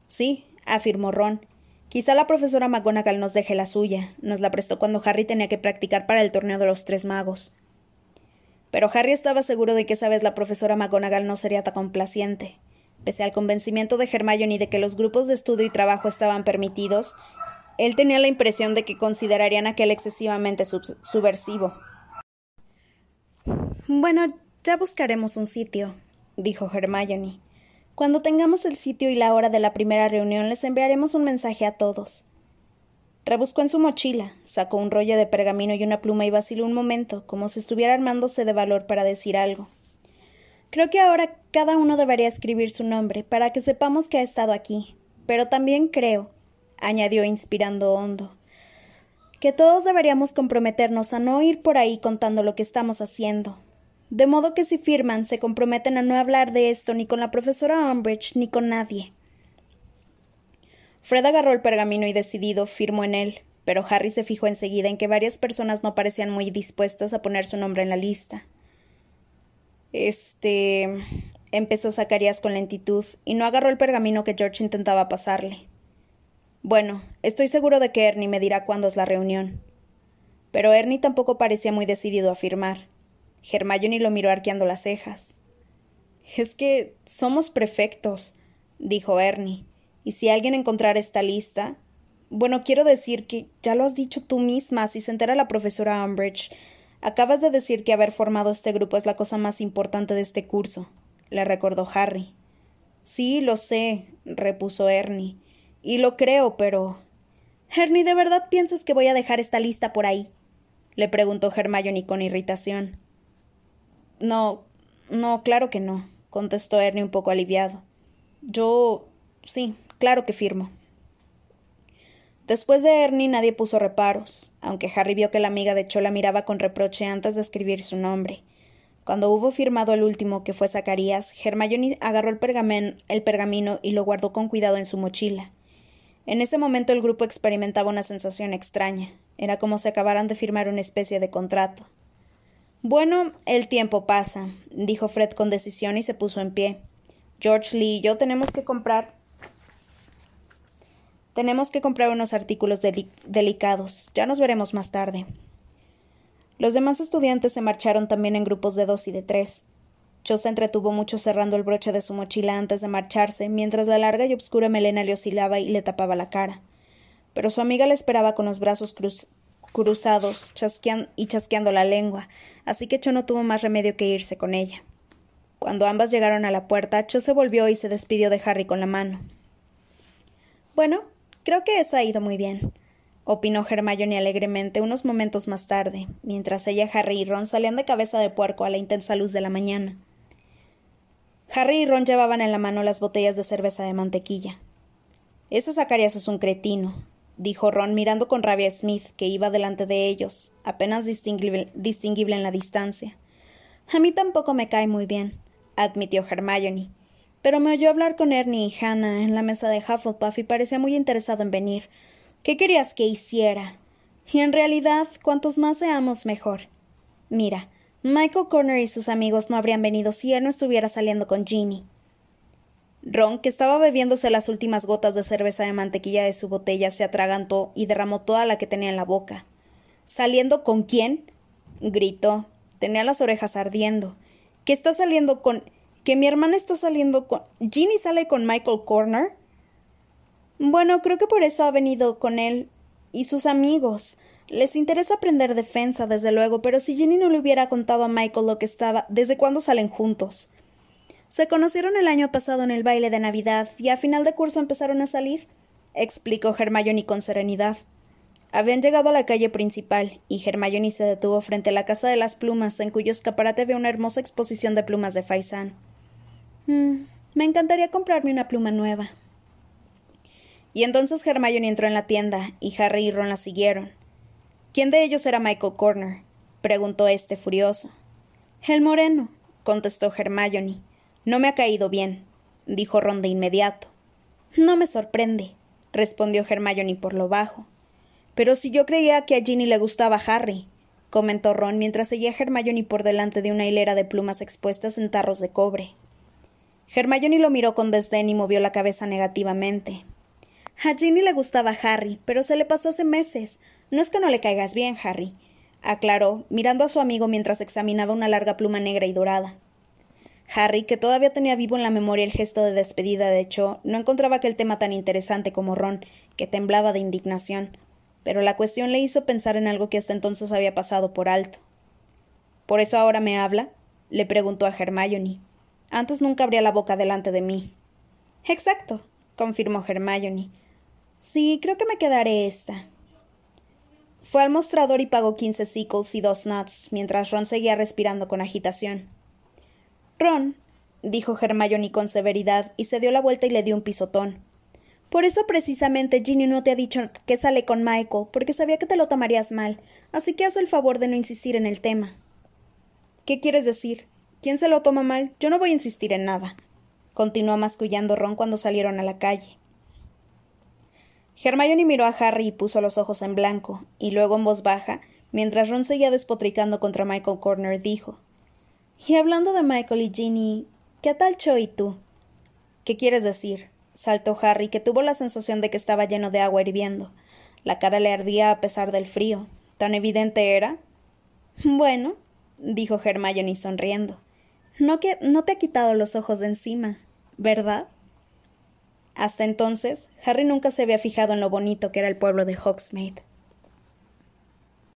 Sí, 0.06 0.44
afirmó 0.64 1.10
Ron. 1.10 1.44
Quizá 1.88 2.14
la 2.14 2.26
profesora 2.26 2.68
McGonagall 2.68 3.18
nos 3.18 3.32
deje 3.32 3.56
la 3.56 3.66
suya. 3.66 4.14
Nos 4.20 4.40
la 4.40 4.52
prestó 4.52 4.78
cuando 4.78 5.02
Harry 5.04 5.24
tenía 5.24 5.48
que 5.48 5.58
practicar 5.58 6.06
para 6.06 6.22
el 6.22 6.30
torneo 6.30 6.58
de 6.58 6.66
los 6.66 6.84
tres 6.84 7.04
magos. 7.04 7.52
Pero 8.70 8.90
Harry 8.92 9.12
estaba 9.12 9.42
seguro 9.42 9.74
de 9.74 9.86
que 9.86 9.94
esa 9.94 10.08
vez 10.08 10.22
la 10.22 10.34
profesora 10.34 10.76
McGonagall 10.76 11.26
no 11.26 11.36
sería 11.36 11.62
tan 11.62 11.74
complaciente. 11.74 12.58
Pese 13.04 13.22
al 13.22 13.32
convencimiento 13.32 13.96
de 13.98 14.08
Hermione 14.12 14.58
de 14.58 14.68
que 14.68 14.78
los 14.78 14.96
grupos 14.96 15.28
de 15.28 15.34
estudio 15.34 15.66
y 15.66 15.70
trabajo 15.70 16.08
estaban 16.08 16.44
permitidos, 16.44 17.14
él 17.78 17.96
tenía 17.96 18.18
la 18.18 18.28
impresión 18.28 18.74
de 18.74 18.84
que 18.84 18.98
considerarían 18.98 19.66
aquel 19.66 19.90
excesivamente 19.90 20.64
subversivo. 20.64 21.74
Bueno, 23.86 24.34
ya 24.64 24.76
buscaremos 24.76 25.36
un 25.36 25.46
sitio, 25.46 25.94
dijo 26.36 26.70
Hermione. 26.72 27.40
Cuando 27.94 28.20
tengamos 28.20 28.64
el 28.64 28.76
sitio 28.76 29.08
y 29.10 29.14
la 29.14 29.32
hora 29.32 29.48
de 29.48 29.60
la 29.60 29.72
primera 29.72 30.08
reunión, 30.08 30.48
les 30.48 30.64
enviaremos 30.64 31.14
un 31.14 31.24
mensaje 31.24 31.64
a 31.64 31.72
todos. 31.72 32.24
Rebuscó 33.24 33.62
en 33.62 33.68
su 33.68 33.78
mochila, 33.78 34.34
sacó 34.44 34.76
un 34.76 34.90
rollo 34.90 35.16
de 35.16 35.26
pergamino 35.26 35.74
y 35.74 35.82
una 35.82 36.00
pluma 36.00 36.26
y 36.26 36.30
vaciló 36.30 36.64
un 36.66 36.74
momento, 36.74 37.26
como 37.26 37.48
si 37.48 37.58
estuviera 37.58 37.94
armándose 37.94 38.44
de 38.44 38.52
valor 38.52 38.86
para 38.86 39.02
decir 39.02 39.36
algo. 39.36 39.68
Creo 40.70 40.90
que 40.90 41.00
ahora 41.00 41.36
cada 41.52 41.76
uno 41.76 41.96
debería 41.96 42.28
escribir 42.28 42.70
su 42.70 42.84
nombre, 42.84 43.24
para 43.24 43.50
que 43.50 43.62
sepamos 43.62 44.08
que 44.08 44.18
ha 44.18 44.22
estado 44.22 44.52
aquí. 44.52 44.94
Pero 45.26 45.48
también 45.48 45.88
creo, 45.88 46.30
añadió 46.80 47.24
inspirando 47.24 47.92
hondo, 47.92 48.36
que 49.40 49.52
todos 49.52 49.84
deberíamos 49.84 50.32
comprometernos 50.32 51.12
a 51.12 51.18
no 51.18 51.42
ir 51.42 51.62
por 51.62 51.78
ahí 51.78 51.98
contando 51.98 52.42
lo 52.42 52.54
que 52.54 52.62
estamos 52.62 53.00
haciendo. 53.00 53.58
De 54.10 54.26
modo 54.26 54.54
que 54.54 54.64
si 54.64 54.78
firman, 54.78 55.24
se 55.24 55.38
comprometen 55.38 55.98
a 55.98 56.02
no 56.02 56.16
hablar 56.16 56.52
de 56.52 56.70
esto 56.70 56.94
ni 56.94 57.06
con 57.06 57.20
la 57.20 57.30
profesora 57.30 57.90
Umbridge 57.90 58.36
ni 58.36 58.48
con 58.48 58.68
nadie. 58.68 59.12
Fred 61.02 61.24
agarró 61.24 61.52
el 61.52 61.60
pergamino 61.60 62.06
y 62.06 62.12
decidido 62.12 62.66
firmó 62.66 63.04
en 63.04 63.14
él, 63.14 63.40
pero 63.64 63.84
Harry 63.88 64.10
se 64.10 64.24
fijó 64.24 64.46
enseguida 64.46 64.88
en 64.88 64.96
que 64.96 65.08
varias 65.08 65.38
personas 65.38 65.82
no 65.82 65.94
parecían 65.94 66.30
muy 66.30 66.50
dispuestas 66.50 67.12
a 67.14 67.22
poner 67.22 67.46
su 67.46 67.56
nombre 67.56 67.82
en 67.82 67.90
la 67.90 67.96
lista. 67.96 68.46
Este. 69.92 70.88
empezó 71.52 71.90
Zacarías 71.90 72.40
con 72.40 72.54
lentitud, 72.54 73.04
y 73.24 73.34
no 73.34 73.44
agarró 73.44 73.68
el 73.70 73.78
pergamino 73.78 74.24
que 74.24 74.34
George 74.36 74.62
intentaba 74.62 75.08
pasarle. 75.08 75.68
Bueno, 76.68 77.00
estoy 77.22 77.46
seguro 77.46 77.78
de 77.78 77.92
que 77.92 78.08
Ernie 78.08 78.26
me 78.26 78.40
dirá 78.40 78.64
cuándo 78.64 78.88
es 78.88 78.96
la 78.96 79.04
reunión. 79.04 79.60
Pero 80.50 80.72
Ernie 80.72 80.98
tampoco 80.98 81.38
parecía 81.38 81.70
muy 81.70 81.86
decidido 81.86 82.28
a 82.28 82.34
firmar. 82.34 82.88
Hermione 83.48 84.00
lo 84.00 84.10
miró 84.10 84.32
arqueando 84.32 84.64
las 84.64 84.82
cejas. 84.82 85.38
Es 86.36 86.56
que 86.56 86.96
somos 87.04 87.50
prefectos, 87.50 88.34
dijo 88.80 89.20
Ernie, 89.20 89.64
y 90.02 90.10
si 90.10 90.28
alguien 90.28 90.54
encontrara 90.54 90.98
esta 90.98 91.22
lista. 91.22 91.76
Bueno, 92.30 92.64
quiero 92.64 92.82
decir 92.82 93.28
que 93.28 93.46
ya 93.62 93.76
lo 93.76 93.84
has 93.84 93.94
dicho 93.94 94.24
tú 94.24 94.40
misma, 94.40 94.88
si 94.88 95.00
se 95.00 95.12
entera 95.12 95.36
la 95.36 95.46
profesora 95.46 96.02
Umbridge. 96.02 96.50
Acabas 97.00 97.40
de 97.40 97.50
decir 97.52 97.84
que 97.84 97.92
haber 97.92 98.10
formado 98.10 98.50
este 98.50 98.72
grupo 98.72 98.96
es 98.96 99.06
la 99.06 99.14
cosa 99.14 99.38
más 99.38 99.60
importante 99.60 100.14
de 100.14 100.22
este 100.22 100.44
curso, 100.48 100.88
le 101.30 101.44
recordó 101.44 101.86
Harry. 101.94 102.34
Sí, 103.04 103.40
lo 103.40 103.56
sé, 103.56 104.06
repuso 104.24 104.88
Ernie. 104.88 105.36
Y 105.86 105.98
lo 105.98 106.16
creo, 106.16 106.56
pero. 106.56 106.98
Ernie, 107.70 108.02
¿de 108.02 108.12
verdad 108.12 108.48
piensas 108.50 108.84
que 108.84 108.92
voy 108.92 109.06
a 109.06 109.14
dejar 109.14 109.38
esta 109.38 109.60
lista 109.60 109.92
por 109.92 110.04
ahí? 110.04 110.28
le 110.96 111.08
preguntó 111.08 111.52
Hermione 111.54 112.04
con 112.06 112.22
irritación. 112.22 112.96
No, 114.18 114.64
no, 115.10 115.44
claro 115.44 115.70
que 115.70 115.78
no, 115.78 116.08
contestó 116.28 116.80
Ernie 116.80 117.04
un 117.04 117.10
poco 117.10 117.30
aliviado. 117.30 117.82
Yo. 118.42 119.06
sí, 119.44 119.76
claro 119.98 120.26
que 120.26 120.32
firmo. 120.32 120.70
Después 122.48 122.82
de 122.82 123.04
Ernie 123.04 123.28
nadie 123.28 123.52
puso 123.52 123.78
reparos, 123.78 124.50
aunque 124.60 124.90
Harry 124.92 125.14
vio 125.14 125.30
que 125.30 125.38
la 125.38 125.46
amiga 125.46 125.76
de 125.76 125.86
Chola 125.86 126.10
miraba 126.10 126.44
con 126.44 126.58
reproche 126.58 127.06
antes 127.06 127.36
de 127.36 127.42
escribir 127.42 127.80
su 127.84 127.96
nombre. 127.96 128.42
Cuando 129.04 129.30
hubo 129.30 129.52
firmado 129.52 129.94
el 129.94 130.02
último, 130.02 130.42
que 130.42 130.52
fue 130.52 130.66
Zacarías, 130.66 131.32
Hermione 131.44 131.96
agarró 132.00 132.30
el, 132.30 132.96
el 133.06 133.22
pergamino 133.22 133.78
y 133.82 133.92
lo 133.92 134.04
guardó 134.04 134.32
con 134.32 134.48
cuidado 134.48 134.78
en 134.78 134.84
su 134.84 134.96
mochila. 134.96 135.52
En 136.26 136.40
ese 136.40 136.58
momento 136.58 136.92
el 136.92 137.02
grupo 137.02 137.24
experimentaba 137.24 137.88
una 137.88 138.02
sensación 138.02 138.52
extraña. 138.52 139.12
Era 139.38 139.58
como 139.58 139.78
si 139.78 139.88
acabaran 139.88 140.26
de 140.26 140.34
firmar 140.34 140.68
una 140.68 140.80
especie 140.80 141.20
de 141.20 141.30
contrato. 141.30 141.86
Bueno, 142.82 143.32
el 143.46 143.68
tiempo 143.68 144.06
pasa, 144.06 144.48
dijo 144.70 145.08
Fred 145.08 145.30
con 145.30 145.50
decisión 145.50 145.96
y 145.96 146.02
se 146.02 146.14
puso 146.14 146.40
en 146.40 146.50
pie. 146.50 146.78
George 147.40 147.76
Lee 147.76 147.96
y 147.96 148.00
yo 148.00 148.16
tenemos 148.16 148.50
que 148.50 148.64
comprar. 148.64 149.14
Tenemos 151.34 151.70
que 151.70 151.80
comprar 151.80 152.10
unos 152.10 152.32
artículos 152.32 152.80
delicados. 153.24 154.10
Ya 154.14 154.26
nos 154.26 154.40
veremos 154.40 154.74
más 154.74 154.90
tarde. 154.90 155.26
Los 156.58 156.72
demás 156.72 157.00
estudiantes 157.00 157.52
se 157.52 157.60
marcharon 157.60 158.08
también 158.08 158.36
en 158.36 158.44
grupos 158.44 158.74
de 158.74 158.86
dos 158.86 159.06
y 159.06 159.12
de 159.12 159.22
tres. 159.22 159.64
Cho 160.26 160.38
se 160.38 160.48
entretuvo 160.48 160.90
mucho 160.90 161.18
cerrando 161.18 161.54
el 161.54 161.62
broche 161.62 161.92
de 161.92 162.02
su 162.02 162.12
mochila 162.12 162.58
antes 162.58 162.80
de 162.80 162.88
marcharse, 162.88 163.48
mientras 163.48 163.86
la 163.86 163.96
larga 163.96 164.26
y 164.26 164.34
obscura 164.34 164.68
melena 164.68 165.04
le 165.04 165.12
oscilaba 165.12 165.60
y 165.60 165.68
le 165.68 165.82
tapaba 165.82 166.16
la 166.16 166.30
cara. 166.30 166.62
Pero 167.32 167.48
su 167.48 167.60
amiga 167.60 167.86
le 167.86 167.94
esperaba 167.94 168.34
con 168.34 168.44
los 168.44 168.58
brazos 168.58 168.92
cruzados 169.70 170.52
y 171.14 171.26
chasqueando 171.26 171.70
la 171.70 171.84
lengua, 171.84 172.28
así 172.64 172.88
que 172.88 172.98
Cho 172.98 173.12
no 173.12 173.24
tuvo 173.24 173.44
más 173.44 173.62
remedio 173.62 173.96
que 173.96 174.08
irse 174.08 174.36
con 174.36 174.54
ella. 174.54 174.82
Cuando 175.60 175.86
ambas 175.86 176.10
llegaron 176.10 176.44
a 176.44 176.50
la 176.50 176.66
puerta, 176.66 177.06
Cho 177.06 177.20
se 177.20 177.32
volvió 177.32 177.68
y 177.68 177.76
se 177.76 177.88
despidió 177.88 178.28
de 178.28 178.42
Harry 178.44 178.64
con 178.64 178.80
la 178.80 178.86
mano. 178.86 179.20
Bueno, 180.74 181.02
creo 181.44 181.62
que 181.62 181.78
eso 181.78 181.96
ha 181.96 182.02
ido 182.02 182.20
muy 182.20 182.36
bien, 182.36 182.72
opinó 183.22 183.64
Hermione 183.64 184.18
alegremente 184.18 184.80
unos 184.80 185.04
momentos 185.04 185.46
más 185.46 185.68
tarde, 185.68 186.08
mientras 186.24 186.66
ella, 186.66 186.90
Harry 186.92 187.20
y 187.20 187.24
Ron 187.26 187.46
salían 187.46 187.76
de 187.76 187.84
cabeza 187.84 188.18
de 188.18 188.30
puerco 188.30 188.64
a 188.64 188.70
la 188.70 188.76
intensa 188.76 189.14
luz 189.14 189.32
de 189.32 189.40
la 189.40 189.50
mañana. 189.50 189.96
Harry 191.56 191.78
y 191.78 191.86
Ron 191.86 192.04
llevaban 192.04 192.42
en 192.42 192.52
la 192.52 192.58
mano 192.58 192.82
las 192.82 193.00
botellas 193.00 193.34
de 193.34 193.42
cerveza 193.42 193.82
de 193.82 193.94
mantequilla. 193.94 194.60
Ese 195.48 195.72
Zacarías 195.72 196.14
es 196.14 196.28
un 196.28 196.38
cretino, 196.38 197.02
dijo 197.38 197.70
Ron 197.70 197.94
mirando 197.94 198.28
con 198.28 198.42
rabia 198.42 198.68
a 198.68 198.70
Smith, 198.70 199.04
que 199.16 199.24
iba 199.24 199.48
delante 199.48 199.86
de 199.86 200.06
ellos, 200.06 200.52
apenas 200.64 201.06
distinguible, 201.06 201.70
distinguible 201.74 202.36
en 202.36 202.42
la 202.42 202.50
distancia. 202.50 203.16
A 203.90 204.00
mí 204.00 204.12
tampoco 204.12 204.52
me 204.52 204.68
cae 204.68 204.86
muy 204.86 205.06
bien, 205.06 205.38
admitió 205.76 206.26
Hermione. 206.28 206.90
Pero 207.40 207.58
me 207.58 207.72
oyó 207.72 207.88
hablar 207.88 208.16
con 208.16 208.32
Ernie 208.32 208.66
y 208.66 208.84
Hannah 208.84 209.22
en 209.22 209.34
la 209.34 209.42
mesa 209.42 209.70
de 209.70 209.78
Hufflepuff 209.78 210.38
y 210.38 210.42
parecía 210.42 210.78
muy 210.78 210.94
interesado 210.94 211.42
en 211.42 211.50
venir. 211.50 211.88
¿Qué 212.42 212.58
querías 212.58 212.92
que 212.92 213.04
hiciera? 213.04 213.78
Y 214.30 214.40
en 214.40 214.52
realidad, 214.52 215.08
cuantos 215.22 215.56
más 215.56 215.78
seamos, 215.78 216.26
mejor. 216.26 216.68
Mira, 217.30 217.70
Michael 218.06 218.46
Corner 218.48 218.78
y 218.78 218.86
sus 218.86 219.08
amigos 219.08 219.50
no 219.50 219.56
habrían 219.56 219.82
venido 219.82 220.12
si 220.12 220.32
él 220.32 220.44
no 220.44 220.48
estuviera 220.48 220.88
saliendo 220.88 221.26
con 221.26 221.44
Ginny. 221.44 221.82
Ron, 223.02 223.40
que 223.40 223.48
estaba 223.48 223.78
bebiéndose 223.78 224.30
las 224.30 224.48
últimas 224.48 224.86
gotas 224.86 225.16
de 225.16 225.24
cerveza 225.24 225.64
de 225.64 225.72
mantequilla 225.72 226.22
de 226.22 226.32
su 226.32 226.48
botella, 226.48 226.92
se 226.92 227.02
atragantó 227.02 227.72
y 227.74 227.86
derramó 227.86 228.20
toda 228.20 228.46
la 228.46 228.58
que 228.58 228.68
tenía 228.68 228.90
en 228.90 228.96
la 228.96 229.04
boca. 229.04 229.44
¿Saliendo 230.04 230.62
con 230.62 230.84
quién? 230.84 231.32
gritó. 231.80 232.46
Tenía 232.78 233.02
las 233.02 233.20
orejas 233.20 233.56
ardiendo. 233.56 234.14
¿Qué 234.64 234.72
está 234.72 234.94
saliendo 234.94 235.42
con. 235.42 235.64
que 236.04 236.14
mi 236.14 236.28
hermana 236.28 236.56
está 236.56 236.76
saliendo 236.76 237.26
con. 237.26 237.42
¿Ginny 237.58 237.98
sale 238.00 238.28
con 238.28 238.46
Michael 238.46 238.82
Corner? 238.84 239.32
Bueno, 240.60 241.02
creo 241.02 241.18
que 241.18 241.26
por 241.26 241.42
eso 241.42 241.64
ha 241.64 241.72
venido 241.72 242.20
con 242.20 242.38
él 242.38 242.68
y 243.10 243.24
sus 243.24 243.46
amigos. 243.46 244.16
Les 244.48 244.76
interesa 244.76 245.14
aprender 245.14 245.54
defensa, 245.56 246.06
desde 246.06 246.30
luego, 246.30 246.62
pero 246.62 246.78
si 246.78 246.96
Ginny 246.96 247.16
no 247.16 247.28
le 247.28 247.40
hubiera 247.40 247.68
contado 247.68 248.04
a 248.04 248.08
Michael 248.08 248.46
lo 248.46 248.58
que 248.58 248.66
estaba. 248.66 249.06
¿Desde 249.08 249.36
cuándo 249.36 249.60
salen 249.60 249.88
juntos? 249.88 250.50
Se 251.28 251.48
conocieron 251.48 251.96
el 251.96 252.06
año 252.06 252.30
pasado 252.30 252.62
en 252.62 252.70
el 252.70 252.84
baile 252.84 253.10
de 253.10 253.18
Navidad 253.18 253.68
y 253.76 253.88
a 253.88 253.96
final 253.96 254.22
de 254.24 254.34
curso 254.34 254.60
empezaron 254.60 255.02
a 255.02 255.08
salir, 255.08 255.48
explicó 255.94 256.54
Hermione 256.56 257.04
con 257.04 257.22
serenidad. 257.22 257.76
Habían 258.52 258.80
llegado 258.80 259.08
a 259.08 259.12
la 259.12 259.26
calle 259.26 259.50
principal 259.50 260.20
y 260.28 260.48
Hermione 260.48 260.92
se 260.92 261.02
detuvo 261.02 261.40
frente 261.40 261.70
a 261.70 261.72
la 261.72 261.84
casa 261.84 262.08
de 262.08 262.16
las 262.16 262.36
plumas, 262.36 262.78
en 262.78 262.90
cuyo 262.90 263.10
escaparate 263.10 263.62
había 263.62 263.76
una 263.76 263.88
hermosa 263.88 264.20
exposición 264.20 264.76
de 264.76 264.84
plumas 264.84 265.14
de 265.14 265.24
faisán. 265.24 265.74
Mm, 266.66 267.06
me 267.34 267.44
encantaría 267.44 267.90
comprarme 267.90 268.30
una 268.30 268.46
pluma 268.46 268.70
nueva. 268.70 269.10
Y 270.72 270.84
entonces 270.84 271.26
Hermione 271.26 271.68
entró 271.68 271.88
en 271.88 271.94
la 271.94 272.06
tienda 272.06 272.52
y 272.60 272.80
Harry 272.80 273.06
y 273.06 273.10
Ron 273.10 273.28
la 273.28 273.36
siguieron. 273.36 273.90
¿Quién 274.76 274.90
de 274.90 275.02
ellos 275.02 275.24
era 275.24 275.40
Michael 275.40 275.72
Corner? 275.74 276.18
preguntó 276.60 277.08
este 277.08 277.36
furioso. 277.36 277.88
El 278.60 278.82
moreno, 278.82 279.30
contestó 279.62 280.12
Hermione. 280.14 280.82
No 281.24 281.38
me 281.38 281.48
ha 281.48 281.54
caído 281.54 281.88
bien, 281.88 282.26
dijo 282.66 283.00
Ron 283.00 283.22
de 283.22 283.28
inmediato. 283.28 283.88
No 284.54 284.76
me 284.76 284.86
sorprende, 284.86 285.52
respondió 285.94 286.44
Hermione 286.46 286.94
por 286.94 287.14
lo 287.14 287.26
bajo. 287.26 287.66
Pero 288.34 288.54
si 288.54 288.70
yo 288.70 288.84
creía 288.84 289.24
que 289.24 289.36
a 289.36 289.40
Ginny 289.42 289.64
le 289.64 289.78
gustaba 289.78 290.20
Harry, 290.26 290.68
comentó 291.08 291.54
Ron 291.54 291.78
mientras 291.78 292.08
seguía 292.08 292.34
Hermione 292.38 292.84
por 292.84 293.02
delante 293.02 293.40
de 293.40 293.52
una 293.52 293.64
hilera 293.64 293.94
de 293.94 294.04
plumas 294.04 294.42
expuestas 294.42 294.98
en 294.98 295.10
tarros 295.10 295.38
de 295.38 295.48
cobre. 295.48 295.92
Hermione 296.94 297.38
lo 297.38 297.48
miró 297.48 297.74
con 297.74 297.90
desdén 297.90 298.28
y 298.28 298.34
movió 298.34 298.60
la 298.60 298.72
cabeza 298.72 299.06
negativamente. 299.06 300.04
A 300.84 300.94
Ginny 300.94 301.22
le 301.22 301.32
gustaba 301.32 301.74
Harry, 301.82 302.20
pero 302.26 302.42
se 302.42 302.56
le 302.56 302.66
pasó 302.66 302.90
hace 302.90 303.04
meses. 303.04 303.58
No 303.90 304.00
es 304.00 304.10
que 304.10 304.20
no 304.20 304.28
le 304.28 304.40
caigas 304.40 304.74
bien, 304.74 304.96
Harry, 305.02 305.32
aclaró, 305.82 306.44
mirando 306.48 306.84
a 306.84 306.88
su 306.88 307.00
amigo 307.00 307.28
mientras 307.28 307.60
examinaba 307.60 308.12
una 308.12 308.28
larga 308.28 308.56
pluma 308.56 308.80
negra 308.80 309.06
y 309.06 309.12
dorada. 309.12 309.54
Harry, 310.54 310.84
que 310.84 310.96
todavía 310.96 311.32
tenía 311.32 311.56
vivo 311.56 311.76
en 311.76 311.82
la 311.82 311.90
memoria 311.90 312.24
el 312.24 312.32
gesto 312.32 312.62
de 312.62 312.72
despedida 312.72 313.30
de 313.30 313.48
Cho, 313.48 313.80
no 313.84 313.98
encontraba 313.98 314.36
aquel 314.36 314.56
tema 314.56 314.78
tan 314.78 314.92
interesante 314.92 315.52
como 315.52 315.74
Ron, 315.74 316.04
que 316.36 316.46
temblaba 316.46 316.92
de 316.92 317.00
indignación, 317.00 317.76
pero 318.22 318.42
la 318.42 318.56
cuestión 318.56 318.92
le 318.92 318.98
hizo 318.98 319.24
pensar 319.24 319.56
en 319.56 319.68
algo 319.68 319.88
que 319.88 319.98
hasta 319.98 320.12
entonces 320.12 320.52
había 320.52 320.74
pasado 320.74 321.12
por 321.12 321.28
alto. 321.28 321.58
¿Por 322.66 322.80
eso 322.80 322.98
ahora 322.98 323.20
me 323.20 323.38
habla? 323.38 323.70
le 324.10 324.26
preguntó 324.26 324.66
a 324.66 324.74
Hermione. 324.76 325.38
Antes 325.90 326.20
nunca 326.20 326.44
abría 326.44 326.60
la 326.60 326.72
boca 326.72 326.96
delante 326.96 327.32
de 327.32 327.40
mí. 327.40 327.72
Exacto, 328.44 329.00
confirmó 329.36 329.84
Hermione. 329.86 330.50
Sí, 331.20 331.58
creo 331.62 331.76
que 331.76 331.86
me 331.86 331.96
quedaré 331.96 332.46
esta. 332.46 332.86
Fue 334.28 334.42
al 334.42 334.50
mostrador 334.50 335.00
y 335.00 335.06
pagó 335.06 335.36
quince 335.36 335.66
sickles 335.66 336.12
y 336.16 336.20
dos 336.20 336.46
nuts, 336.46 336.88
mientras 336.90 337.30
Ron 337.30 337.46
seguía 337.46 337.76
respirando 337.76 338.26
con 338.26 338.40
agitación. 338.40 339.08
Ron, 340.18 340.56
dijo 341.04 341.38
Hermione 341.40 341.92
con 341.92 342.08
severidad, 342.08 342.72
y 342.76 342.86
se 342.86 342.98
dio 342.98 343.12
la 343.12 343.20
vuelta 343.20 343.46
y 343.46 343.50
le 343.50 343.62
dio 343.62 343.76
un 343.76 343.82
pisotón. 343.82 344.38
Por 345.10 345.24
eso 345.24 345.46
precisamente 345.46 346.24
Ginny 346.24 346.48
no 346.48 346.64
te 346.64 346.72
ha 346.72 346.74
dicho 346.74 347.08
que 347.24 347.36
sale 347.36 347.64
con 347.64 347.84
Michael, 347.84 348.26
porque 348.32 348.52
sabía 348.52 348.78
que 348.78 348.86
te 348.86 348.96
lo 348.96 349.06
tomarías 349.06 349.52
mal, 349.52 349.78
así 350.10 350.34
que 350.34 350.44
haz 350.44 350.56
el 350.56 350.66
favor 350.66 350.98
de 350.98 351.06
no 351.06 351.14
insistir 351.14 351.54
en 351.54 351.64
el 351.64 351.80
tema. 351.80 352.16
¿Qué 353.26 353.38
quieres 353.38 353.64
decir? 353.64 354.06
¿Quién 354.42 354.58
se 354.58 354.68
lo 354.68 354.82
toma 354.82 355.04
mal? 355.04 355.34
Yo 355.38 355.50
no 355.50 355.60
voy 355.60 355.70
a 355.70 355.74
insistir 355.74 356.12
en 356.12 356.24
nada. 356.24 356.56
Continuó 357.14 357.58
mascullando 357.58 358.16
Ron 358.16 358.34
cuando 358.34 358.56
salieron 358.56 358.98
a 358.98 359.04
la 359.04 359.18
calle. 359.18 359.56
Hermione 361.42 361.84
miró 361.84 362.04
a 362.04 362.08
Harry 362.08 362.48
y 362.48 362.52
puso 362.52 362.80
los 362.80 362.98
ojos 362.98 363.22
en 363.22 363.34
blanco, 363.34 363.84
y 363.98 364.12
luego 364.12 364.36
en 364.36 364.44
voz 364.44 364.62
baja, 364.62 365.00
mientras 365.32 365.68
Ron 365.68 365.84
seguía 365.84 366.10
despotricando 366.10 366.80
contra 366.80 367.04
Michael 367.04 367.40
Corner, 367.40 367.80
dijo 367.80 368.18
y 369.04 369.14
hablando 369.14 369.52
de 369.52 369.62
Michael 369.62 370.02
y 370.02 370.10
Ginny, 370.12 370.66
¿qué 371.02 371.14
tal 371.14 371.36
Cho 371.36 371.58
y 371.58 371.66
tú? 371.66 371.96
¿Qué 372.84 372.96
quieres 372.96 373.22
decir? 373.22 373.68
saltó 373.92 374.36
Harry, 374.42 374.68
que 374.68 374.80
tuvo 374.80 375.02
la 375.02 375.14
sensación 375.14 375.60
de 375.60 375.70
que 375.70 375.76
estaba 375.76 376.04
lleno 376.04 376.30
de 376.30 376.40
agua 376.40 376.62
hirviendo. 376.62 377.12
La 377.64 377.78
cara 377.78 378.00
le 378.00 378.12
ardía 378.12 378.50
a 378.50 378.60
pesar 378.60 378.92
del 378.92 379.06
frío. 379.06 379.46
¿Tan 379.78 379.94
evidente 379.94 380.56
era? 380.56 380.78
Bueno, 381.64 382.16
dijo 382.58 383.00
Hermione 383.02 383.54
sonriendo. 383.56 384.20
No, 384.78 385.00
que, 385.00 385.18
no 385.22 385.44
te 385.44 385.52
ha 385.52 385.58
quitado 385.58 385.94
los 385.94 386.16
ojos 386.16 386.38
de 386.38 386.46
encima, 386.46 386.98
¿verdad? 387.38 387.88
Hasta 389.16 389.44
entonces, 389.44 390.08
Harry 390.24 390.44
nunca 390.44 390.70
se 390.70 390.82
había 390.82 390.98
fijado 390.98 391.32
en 391.32 391.40
lo 391.40 391.48
bonito 391.48 391.90
que 391.90 392.00
era 392.00 392.08
el 392.08 392.18
pueblo 392.18 392.44
de 392.44 392.56
Hogsmeade. 392.56 393.22